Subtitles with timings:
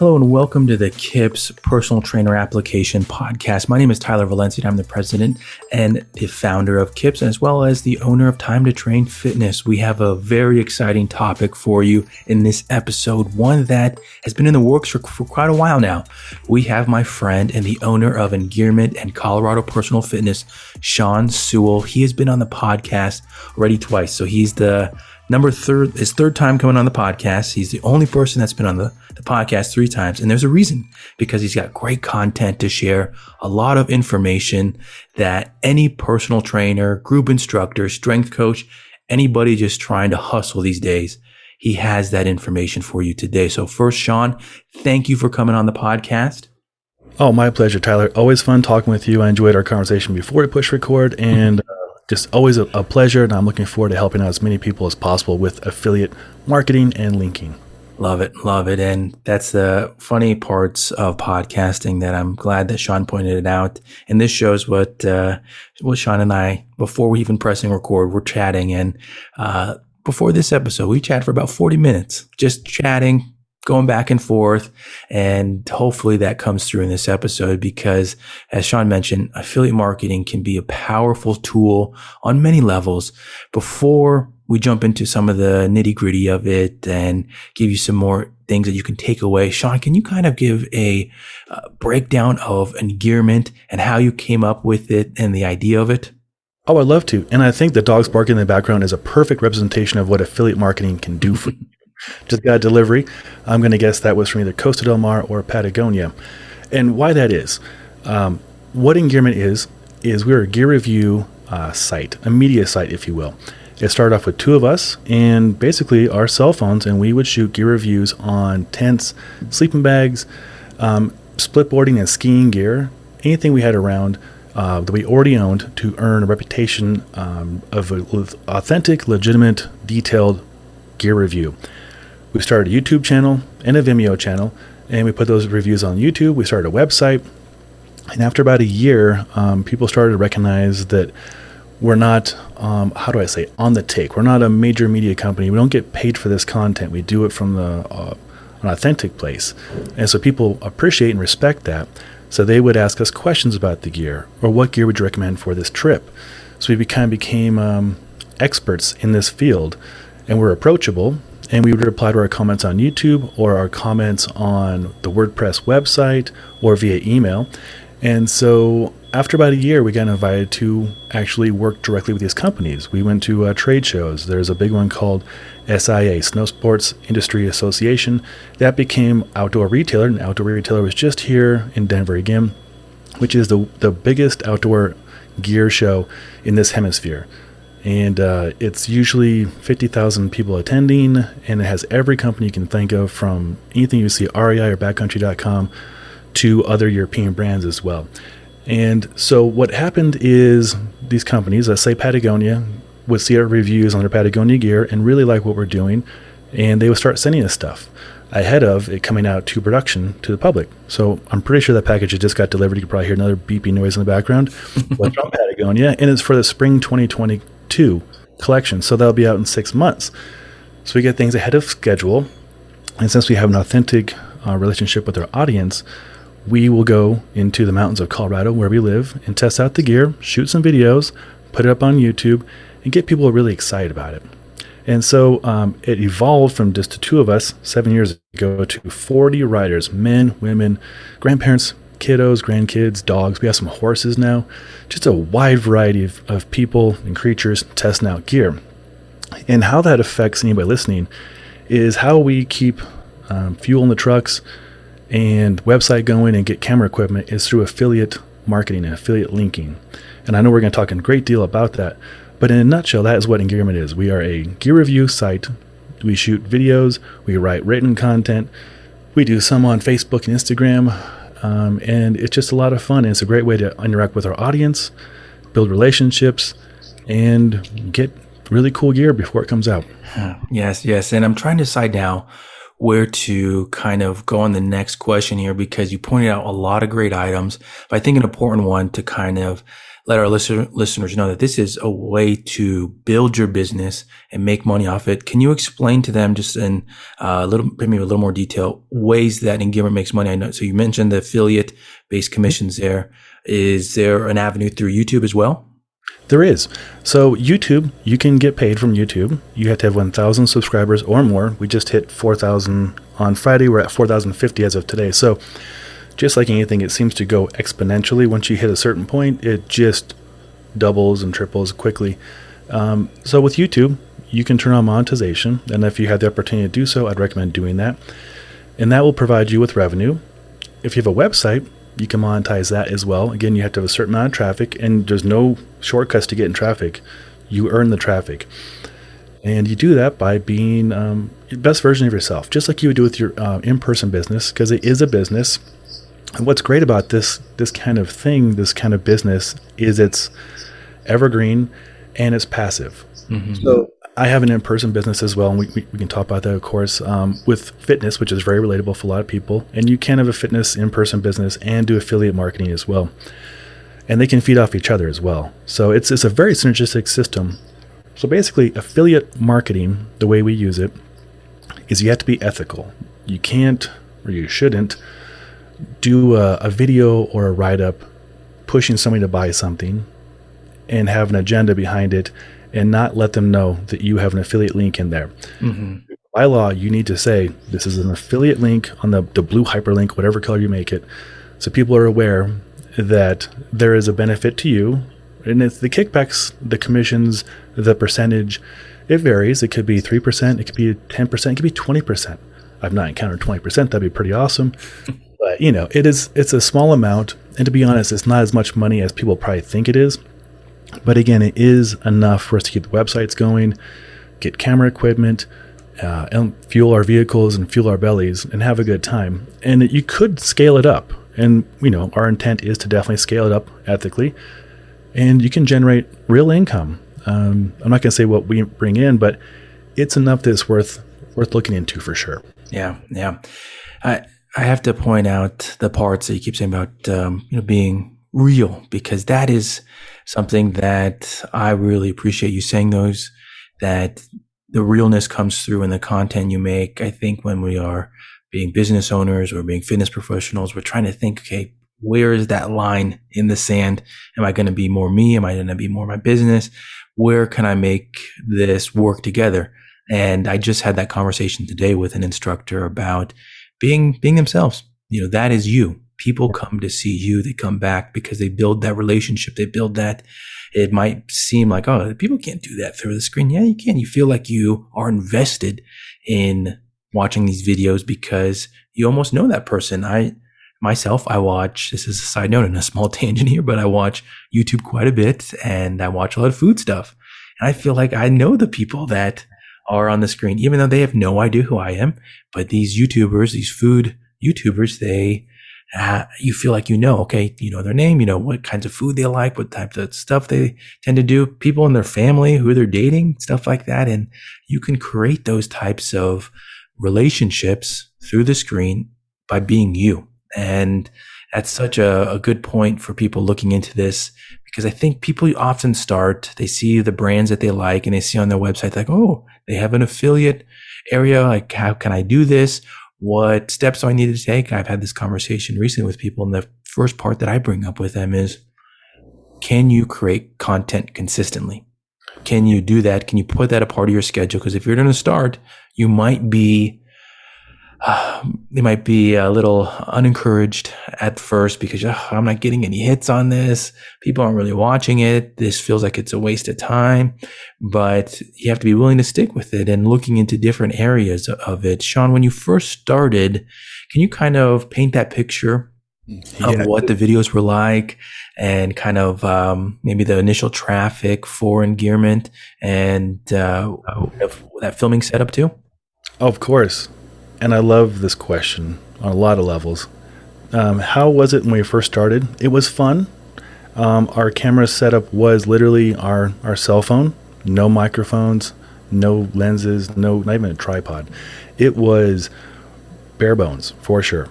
[0.00, 3.68] Hello and welcome to the KIPS Personal Trainer Application Podcast.
[3.68, 4.66] My name is Tyler Valencia.
[4.66, 5.36] I'm the president
[5.72, 9.66] and the founder of KIPS, as well as the owner of Time to Train Fitness.
[9.66, 14.46] We have a very exciting topic for you in this episode, one that has been
[14.46, 16.04] in the works for, for quite a while now.
[16.48, 20.46] We have my friend and the owner of Engearment and Colorado Personal Fitness,
[20.80, 21.82] Sean Sewell.
[21.82, 23.20] He has been on the podcast
[23.54, 24.98] already twice, so he's the
[25.30, 27.54] number third, his third time coming on the podcast.
[27.54, 30.20] He's the only person that's been on the, the podcast three times.
[30.20, 30.88] And there's a reason
[31.18, 34.78] because he's got great content to share, a lot of information
[35.16, 38.66] that any personal trainer, group instructor, strength coach,
[39.08, 41.18] anybody just trying to hustle these days,
[41.58, 43.48] he has that information for you today.
[43.48, 44.38] So first, Sean,
[44.76, 46.48] thank you for coming on the podcast.
[47.18, 48.10] Oh, my pleasure, Tyler.
[48.16, 49.20] Always fun talking with you.
[49.20, 51.64] I enjoyed our conversation before we push record and uh,
[52.08, 54.86] just always a, a pleasure, and I'm looking forward to helping out as many people
[54.86, 56.12] as possible with affiliate
[56.46, 57.56] marketing and linking.
[58.00, 62.78] Love it, love it, and that's the funny parts of podcasting that I'm glad that
[62.78, 63.78] Sean pointed it out.
[64.08, 65.38] And this shows what uh,
[65.82, 68.96] what Sean and I before we even pressing record, we're chatting, and
[69.36, 73.34] uh, before this episode, we chatted for about 40 minutes, just chatting,
[73.66, 74.72] going back and forth.
[75.10, 78.16] And hopefully that comes through in this episode because
[78.50, 83.12] as Sean mentioned, affiliate marketing can be a powerful tool on many levels.
[83.52, 87.94] Before we jump into some of the nitty gritty of it and give you some
[87.94, 89.48] more things that you can take away.
[89.48, 91.08] Sean, can you kind of give a
[91.48, 95.88] uh, breakdown of Engearment and how you came up with it and the idea of
[95.88, 96.10] it?
[96.66, 97.28] Oh, I'd love to.
[97.30, 100.20] And I think the dogs barking in the background is a perfect representation of what
[100.20, 101.66] affiliate marketing can do for you.
[102.26, 103.06] Just got a delivery.
[103.46, 106.12] I'm going to guess that was from either Costa Del Mar or Patagonia.
[106.72, 107.60] And why that is,
[108.04, 108.40] um,
[108.72, 109.68] what Engearment is,
[110.02, 113.36] is we're a gear review uh, site, a media site, if you will.
[113.80, 117.26] It started off with two of us and basically our cell phones, and we would
[117.26, 119.14] shoot gear reviews on tents,
[119.48, 120.26] sleeping bags,
[120.78, 122.90] um, split boarding and skiing gear,
[123.24, 124.18] anything we had around
[124.54, 128.06] uh, that we already owned to earn a reputation um, of a,
[128.48, 130.44] authentic, legitimate, detailed
[130.98, 131.56] gear review
[132.32, 134.52] we started a YouTube channel and a Vimeo channel,
[134.88, 136.34] and we put those reviews on YouTube.
[136.34, 137.24] We started a website,
[138.12, 141.10] and after about a year, um, people started to recognize that
[141.80, 144.16] we're not, um, how do I say, on the take.
[144.16, 145.50] We're not a major media company.
[145.50, 146.92] We don't get paid for this content.
[146.92, 148.14] We do it from the uh,
[148.62, 149.54] an authentic place,
[149.96, 151.88] and so people appreciate and respect that.
[152.28, 155.40] So they would ask us questions about the gear, or what gear would you recommend
[155.40, 156.10] for this trip.
[156.58, 157.96] So we kind of became um,
[158.38, 159.78] experts in this field,
[160.28, 161.18] and we're approachable
[161.50, 165.62] and we would reply to our comments on YouTube or our comments on the WordPress
[165.62, 166.30] website
[166.62, 167.48] or via email.
[168.02, 172.34] And so after about a year, we got invited to actually work directly with these
[172.34, 172.90] companies.
[172.90, 174.26] We went to uh, trade shows.
[174.26, 175.22] There's a big one called
[175.66, 178.22] SIA, Snow Sports Industry Association.
[178.58, 182.54] That became Outdoor Retailer, and Outdoor Retailer was just here in Denver again,
[183.18, 184.96] which is the, the biggest outdoor
[185.40, 186.06] gear show
[186.44, 187.26] in this hemisphere
[187.84, 192.92] and uh, it's usually 50,000 people attending, and it has every company you can think
[192.92, 195.70] of from anything you see REI or backcountry.com
[196.34, 198.08] to other European brands as well.
[198.66, 202.64] And so what happened is these companies, let's say Patagonia,
[203.06, 206.04] would see our reviews on their Patagonia gear and really like what we're doing,
[206.52, 207.88] and they would start sending us stuff
[208.32, 210.68] ahead of it coming out to production to the public.
[210.86, 212.76] So I'm pretty sure that package just got delivered.
[212.76, 214.52] You can probably hear another beeping noise in the background.
[214.96, 218.02] What's from Patagonia, and it's for the spring 2022
[218.40, 218.82] collection.
[218.82, 220.10] So that'll be out in six months.
[220.84, 222.26] So we get things ahead of schedule.
[222.98, 224.14] And since we have an authentic
[224.46, 225.82] uh, relationship with our audience,
[226.46, 229.82] we will go into the mountains of Colorado where we live and test out the
[229.82, 231.12] gear, shoot some videos,
[231.52, 232.44] put it up on YouTube,
[232.82, 234.22] and get people really excited about it.
[234.86, 238.90] And so um, it evolved from just the two of us seven years ago to
[238.90, 240.78] 40 riders, men, women,
[241.20, 243.40] grandparents, kiddos, grandkids, dogs.
[243.40, 244.46] We have some horses now.
[244.88, 248.58] Just a wide variety of, of people and creatures testing out gear.
[249.46, 251.06] And how that affects anybody listening
[251.68, 252.80] is how we keep
[253.28, 254.40] um, fuel in the trucks
[255.10, 259.76] and website going and get camera equipment is through affiliate marketing and affiliate linking.
[260.26, 261.96] And I know we're going to talk a great deal about that.
[262.38, 263.94] But in a nutshell, that is what Engearment is.
[263.94, 265.48] We are a gear review site.
[266.02, 268.48] We shoot videos, we write written content,
[269.14, 273.04] we do some on Facebook and Instagram, um, and it's just a lot of fun.
[273.04, 274.92] And it's a great way to interact with our audience,
[275.52, 276.54] build relationships,
[277.06, 278.10] and get
[278.50, 279.84] really cool gear before it comes out.
[280.50, 281.12] Yes, yes.
[281.12, 282.26] And I'm trying to decide now
[282.80, 286.50] where to kind of go on the next question here because you pointed out a
[286.50, 287.58] lot of great items.
[287.90, 289.62] But I think an important one to kind of
[290.06, 294.46] let our listener, listeners know that this is a way to build your business and
[294.46, 295.26] make money off it.
[295.26, 296.86] Can you explain to them just in
[297.18, 300.30] uh, a little, maybe a little more detail, ways that Engearment makes money?
[300.30, 300.50] I know.
[300.50, 301.74] So you mentioned the affiliate
[302.08, 303.12] based commissions there.
[303.44, 305.69] Is there an avenue through YouTube as well?
[306.30, 306.68] There is.
[307.02, 309.40] So YouTube, you can get paid from YouTube.
[309.56, 311.56] You have to have 1,000 subscribers or more.
[311.58, 313.68] We just hit 4,000 on Friday.
[313.68, 315.10] We're at 4,050 as of today.
[315.10, 315.40] So
[316.16, 318.28] just like anything, it seems to go exponentially.
[318.28, 320.14] Once you hit a certain point, it just
[320.78, 322.16] doubles and triples quickly.
[322.68, 323.96] Um, so with YouTube,
[324.30, 327.18] you can turn on monetization, and if you have the opportunity to do so, I'd
[327.18, 327.96] recommend doing that.
[328.78, 330.20] And that will provide you with revenue.
[330.84, 331.68] If you have a website,
[332.00, 333.30] you can monetize that as well.
[333.32, 336.34] Again, you have to have a certain amount of traffic, and there's no shortcuts to
[336.34, 337.00] getting traffic.
[337.48, 338.46] You earn the traffic.
[339.42, 342.90] And you do that by being um, the best version of yourself, just like you
[342.90, 345.58] would do with your uh, in person business, because it is a business.
[346.34, 350.30] And what's great about this this kind of thing, this kind of business, is it's
[351.06, 351.70] evergreen
[352.16, 353.04] and it's passive.
[353.28, 353.54] Mm-hmm.
[353.54, 356.42] So I have an in-person business as well, and we, we, we can talk about
[356.42, 359.64] that, of course, um, with fitness, which is very relatable for a lot of people.
[359.72, 363.08] And you can have a fitness in-person business and do affiliate marketing as well,
[364.10, 365.54] and they can feed off each other as well.
[365.64, 367.56] So it's it's a very synergistic system.
[368.14, 370.92] So basically, affiliate marketing, the way we use it,
[371.88, 372.92] is you have to be ethical.
[373.24, 373.90] You can't
[374.26, 374.96] or you shouldn't
[376.02, 378.02] do a, a video or a write up
[378.66, 380.04] pushing somebody to buy something
[380.90, 382.30] and have an agenda behind it
[382.72, 385.28] and not let them know that you have an affiliate link in there.
[385.60, 386.12] Mm-hmm.
[386.34, 389.64] By law, you need to say this is an affiliate link on the, the blue
[389.64, 391.04] hyperlink, whatever color you make it,
[391.58, 392.50] so people are aware
[392.96, 395.02] that there is a benefit to you.
[395.44, 397.44] And it's the kickbacks, the commissions,
[397.74, 398.60] the percentage,
[399.08, 399.62] it varies.
[399.62, 402.38] It could be 3%, it could be 10%, it could be 20%.
[402.82, 404.72] I've not encountered 20%, that'd be pretty awesome.
[405.38, 408.42] but, you know, it is it's a small amount, and to be honest, it's not
[408.42, 410.18] as much money as people probably think it is.
[411.04, 413.74] But again, it is enough for us to keep the websites going,
[414.40, 415.46] get camera equipment,
[416.02, 419.46] uh, and fuel our vehicles and fuel our bellies and have a good time.
[419.62, 421.12] And you could scale it up.
[421.36, 424.34] And, you know, our intent is to definitely scale it up ethically.
[425.14, 427.00] And you can generate real income.
[427.26, 429.38] Um, I'm not going to say what we bring in, but
[429.96, 431.04] it's enough that it's worth
[431.36, 432.42] worth looking into for sure.
[432.70, 433.38] Yeah, yeah.
[434.02, 434.22] I
[434.56, 437.62] I have to point out the parts that you keep saying about um, you know
[437.62, 439.82] being real because that is
[440.26, 443.30] something that I really appreciate you saying those,
[443.80, 444.22] that
[444.68, 447.00] the realness comes through in the content you make.
[447.00, 448.10] I think when we are
[448.52, 452.70] being business owners or being fitness professionals, we're trying to think, okay, where is that
[452.70, 454.02] line in the sand?
[454.38, 455.36] Am I going to be more me?
[455.36, 456.70] Am I going to be more my business?
[457.16, 458.16] Where can I make
[458.48, 459.72] this work together?
[460.10, 463.32] And I just had that conversation today with an instructor about
[463.80, 464.82] being, being themselves.
[465.08, 467.42] You know, that is you people come to see you.
[467.42, 469.56] They come back because they build that relationship.
[469.56, 470.22] They build that.
[470.72, 473.50] It might seem like, oh, people can't do that through the screen.
[473.50, 473.98] Yeah, you can.
[473.98, 475.82] You feel like you are invested
[476.28, 476.78] in
[477.12, 480.04] watching these videos because you almost know that person.
[480.04, 480.36] I,
[480.82, 483.86] myself, I watch, this is a side note and a small tangent here, but I
[483.86, 484.22] watch
[484.54, 487.16] YouTube quite a bit and I watch a lot of food stuff.
[487.58, 489.46] And I feel like I know the people that
[489.88, 492.14] are on the screen, even though they have no idea who I am.
[492.52, 495.46] But these YouTubers, these food YouTubers, they
[495.96, 498.86] uh, you feel like you know, okay, you know their name, you know what kinds
[498.86, 502.04] of food they like, what types of stuff they tend to do, people in their
[502.04, 504.08] family, who they're dating, stuff like that.
[504.08, 504.28] And
[504.68, 506.50] you can create those types of
[506.98, 509.10] relationships through the screen
[509.48, 510.28] by being you.
[510.56, 511.10] And
[511.52, 514.30] that's such a, a good point for people looking into this
[514.70, 518.20] because I think people often start, they see the brands that they like and they
[518.20, 520.64] see on their website, like, oh, they have an affiliate
[521.10, 521.42] area.
[521.42, 522.80] Like, how can I do this?
[523.20, 524.72] What steps do I need to take?
[524.72, 528.00] I've had this conversation recently with people, and the first part that I bring up
[528.00, 528.58] with them is
[529.60, 531.86] can you create content consistently?
[532.44, 533.26] Can you do that?
[533.26, 534.58] Can you put that a part of your schedule?
[534.58, 535.58] Because if you're going to start,
[535.94, 536.99] you might be
[538.00, 543.00] uh, they might be a little unencouraged at first because oh, I'm not getting any
[543.00, 543.92] hits on this.
[544.22, 545.56] People aren't really watching it.
[545.56, 547.34] This feels like it's a waste of time,
[547.80, 551.48] but you have to be willing to stick with it and looking into different areas
[551.48, 552.02] of it.
[552.02, 553.66] Sean, when you first started,
[554.12, 555.92] can you kind of paint that picture
[556.62, 558.16] of what the videos were like
[558.56, 563.96] and kind of um, maybe the initial traffic for Engearment and uh,
[564.80, 565.72] that filming setup too?
[566.38, 567.08] Of course
[567.60, 570.08] and I love this question on a lot of levels.
[570.72, 572.46] Um, how was it when we first started?
[572.62, 573.26] It was fun.
[573.96, 578.72] Um, our camera setup was literally our, our cell phone, no microphones,
[579.10, 581.28] no lenses, no not even a tripod.
[581.76, 582.50] It was
[583.38, 584.48] bare bones for sure.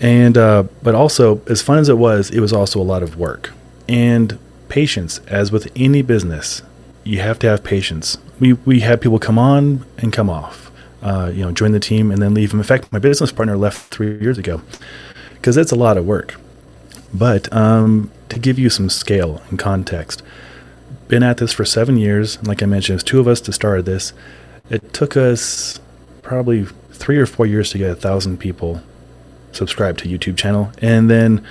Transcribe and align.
And 0.00 0.36
uh, 0.36 0.64
but 0.82 0.94
also 0.94 1.42
as 1.46 1.62
fun 1.62 1.78
as 1.78 1.88
it 1.88 1.98
was, 1.98 2.30
it 2.30 2.40
was 2.40 2.52
also 2.52 2.80
a 2.80 2.82
lot 2.82 3.02
of 3.02 3.16
work. 3.16 3.52
And 3.88 4.38
patience, 4.68 5.18
as 5.26 5.52
with 5.52 5.70
any 5.76 6.02
business, 6.02 6.62
you 7.04 7.20
have 7.20 7.38
to 7.40 7.48
have 7.48 7.62
patience. 7.62 8.18
We 8.40 8.54
we 8.54 8.80
had 8.80 9.00
people 9.00 9.18
come 9.18 9.38
on 9.38 9.84
and 9.98 10.12
come 10.12 10.30
off, 10.30 10.71
uh, 11.02 11.30
you 11.34 11.44
know, 11.44 11.52
join 11.52 11.72
the 11.72 11.80
team 11.80 12.10
and 12.10 12.22
then 12.22 12.34
leave. 12.34 12.50
them. 12.50 12.60
In 12.60 12.64
fact, 12.64 12.92
my 12.92 12.98
business 12.98 13.32
partner 13.32 13.56
left 13.56 13.92
three 13.92 14.18
years 14.20 14.38
ago 14.38 14.62
because 15.34 15.56
it's 15.56 15.72
a 15.72 15.76
lot 15.76 15.96
of 15.96 16.06
work. 16.06 16.36
But 17.12 17.52
um, 17.52 18.10
to 18.28 18.38
give 18.38 18.58
you 18.58 18.70
some 18.70 18.88
scale 18.88 19.42
and 19.50 19.58
context, 19.58 20.22
been 21.08 21.22
at 21.22 21.36
this 21.36 21.52
for 21.52 21.64
seven 21.64 21.96
years. 21.98 22.42
Like 22.46 22.62
I 22.62 22.66
mentioned, 22.66 23.00
it's 23.00 23.04
two 23.04 23.20
of 23.20 23.28
us 23.28 23.40
to 23.42 23.52
start 23.52 23.84
this. 23.84 24.12
It 24.70 24.92
took 24.92 25.16
us 25.16 25.80
probably 26.22 26.64
three 26.92 27.18
or 27.18 27.26
four 27.26 27.44
years 27.44 27.70
to 27.70 27.78
get 27.78 27.90
a 27.90 27.94
thousand 27.94 28.38
people 28.38 28.80
subscribed 29.50 29.98
to 29.98 30.08
YouTube 30.08 30.38
channel, 30.38 30.72
and 30.80 31.10
then 31.10 31.44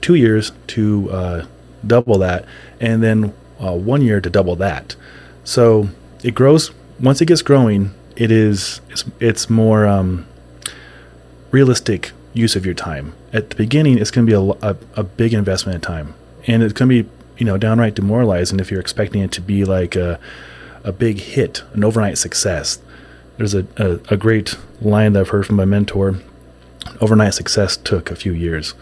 two 0.00 0.14
years 0.14 0.52
to 0.68 1.10
uh, 1.10 1.46
double 1.84 2.18
that, 2.18 2.44
and 2.78 3.02
then 3.02 3.34
uh, 3.60 3.74
one 3.74 4.02
year 4.02 4.20
to 4.20 4.30
double 4.30 4.54
that. 4.56 4.94
So 5.42 5.88
it 6.22 6.34
grows. 6.34 6.70
Once 7.00 7.20
it 7.20 7.26
gets 7.26 7.42
growing, 7.42 7.92
it 8.20 8.30
is 8.30 8.82
it's, 8.90 9.04
it's 9.18 9.48
more 9.48 9.86
um, 9.86 10.26
realistic 11.50 12.12
use 12.34 12.54
of 12.54 12.66
your 12.66 12.74
time. 12.74 13.14
At 13.32 13.48
the 13.48 13.56
beginning, 13.56 13.98
it's 13.98 14.10
going 14.10 14.26
to 14.26 14.30
be 14.30 14.36
a, 14.36 14.70
a, 14.70 14.76
a 14.94 15.02
big 15.02 15.32
investment 15.32 15.76
of 15.76 15.82
time, 15.82 16.14
and 16.46 16.62
it's 16.62 16.74
going 16.74 16.90
to 16.90 17.02
be 17.02 17.08
you 17.38 17.46
know 17.46 17.56
downright 17.56 17.94
demoralizing 17.94 18.60
if 18.60 18.70
you're 18.70 18.80
expecting 18.80 19.22
it 19.22 19.32
to 19.32 19.40
be 19.40 19.64
like 19.64 19.96
a 19.96 20.20
a 20.84 20.92
big 20.92 21.18
hit, 21.18 21.62
an 21.72 21.82
overnight 21.82 22.18
success. 22.18 22.78
There's 23.38 23.54
a, 23.54 23.66
a, 23.78 24.00
a 24.10 24.16
great 24.18 24.56
line 24.82 25.14
that 25.14 25.20
I've 25.20 25.28
heard 25.30 25.46
from 25.46 25.56
my 25.56 25.64
mentor. 25.64 26.16
Overnight 27.00 27.32
success 27.32 27.76
took 27.78 28.10
a 28.10 28.16
few 28.16 28.32
years. 28.32 28.74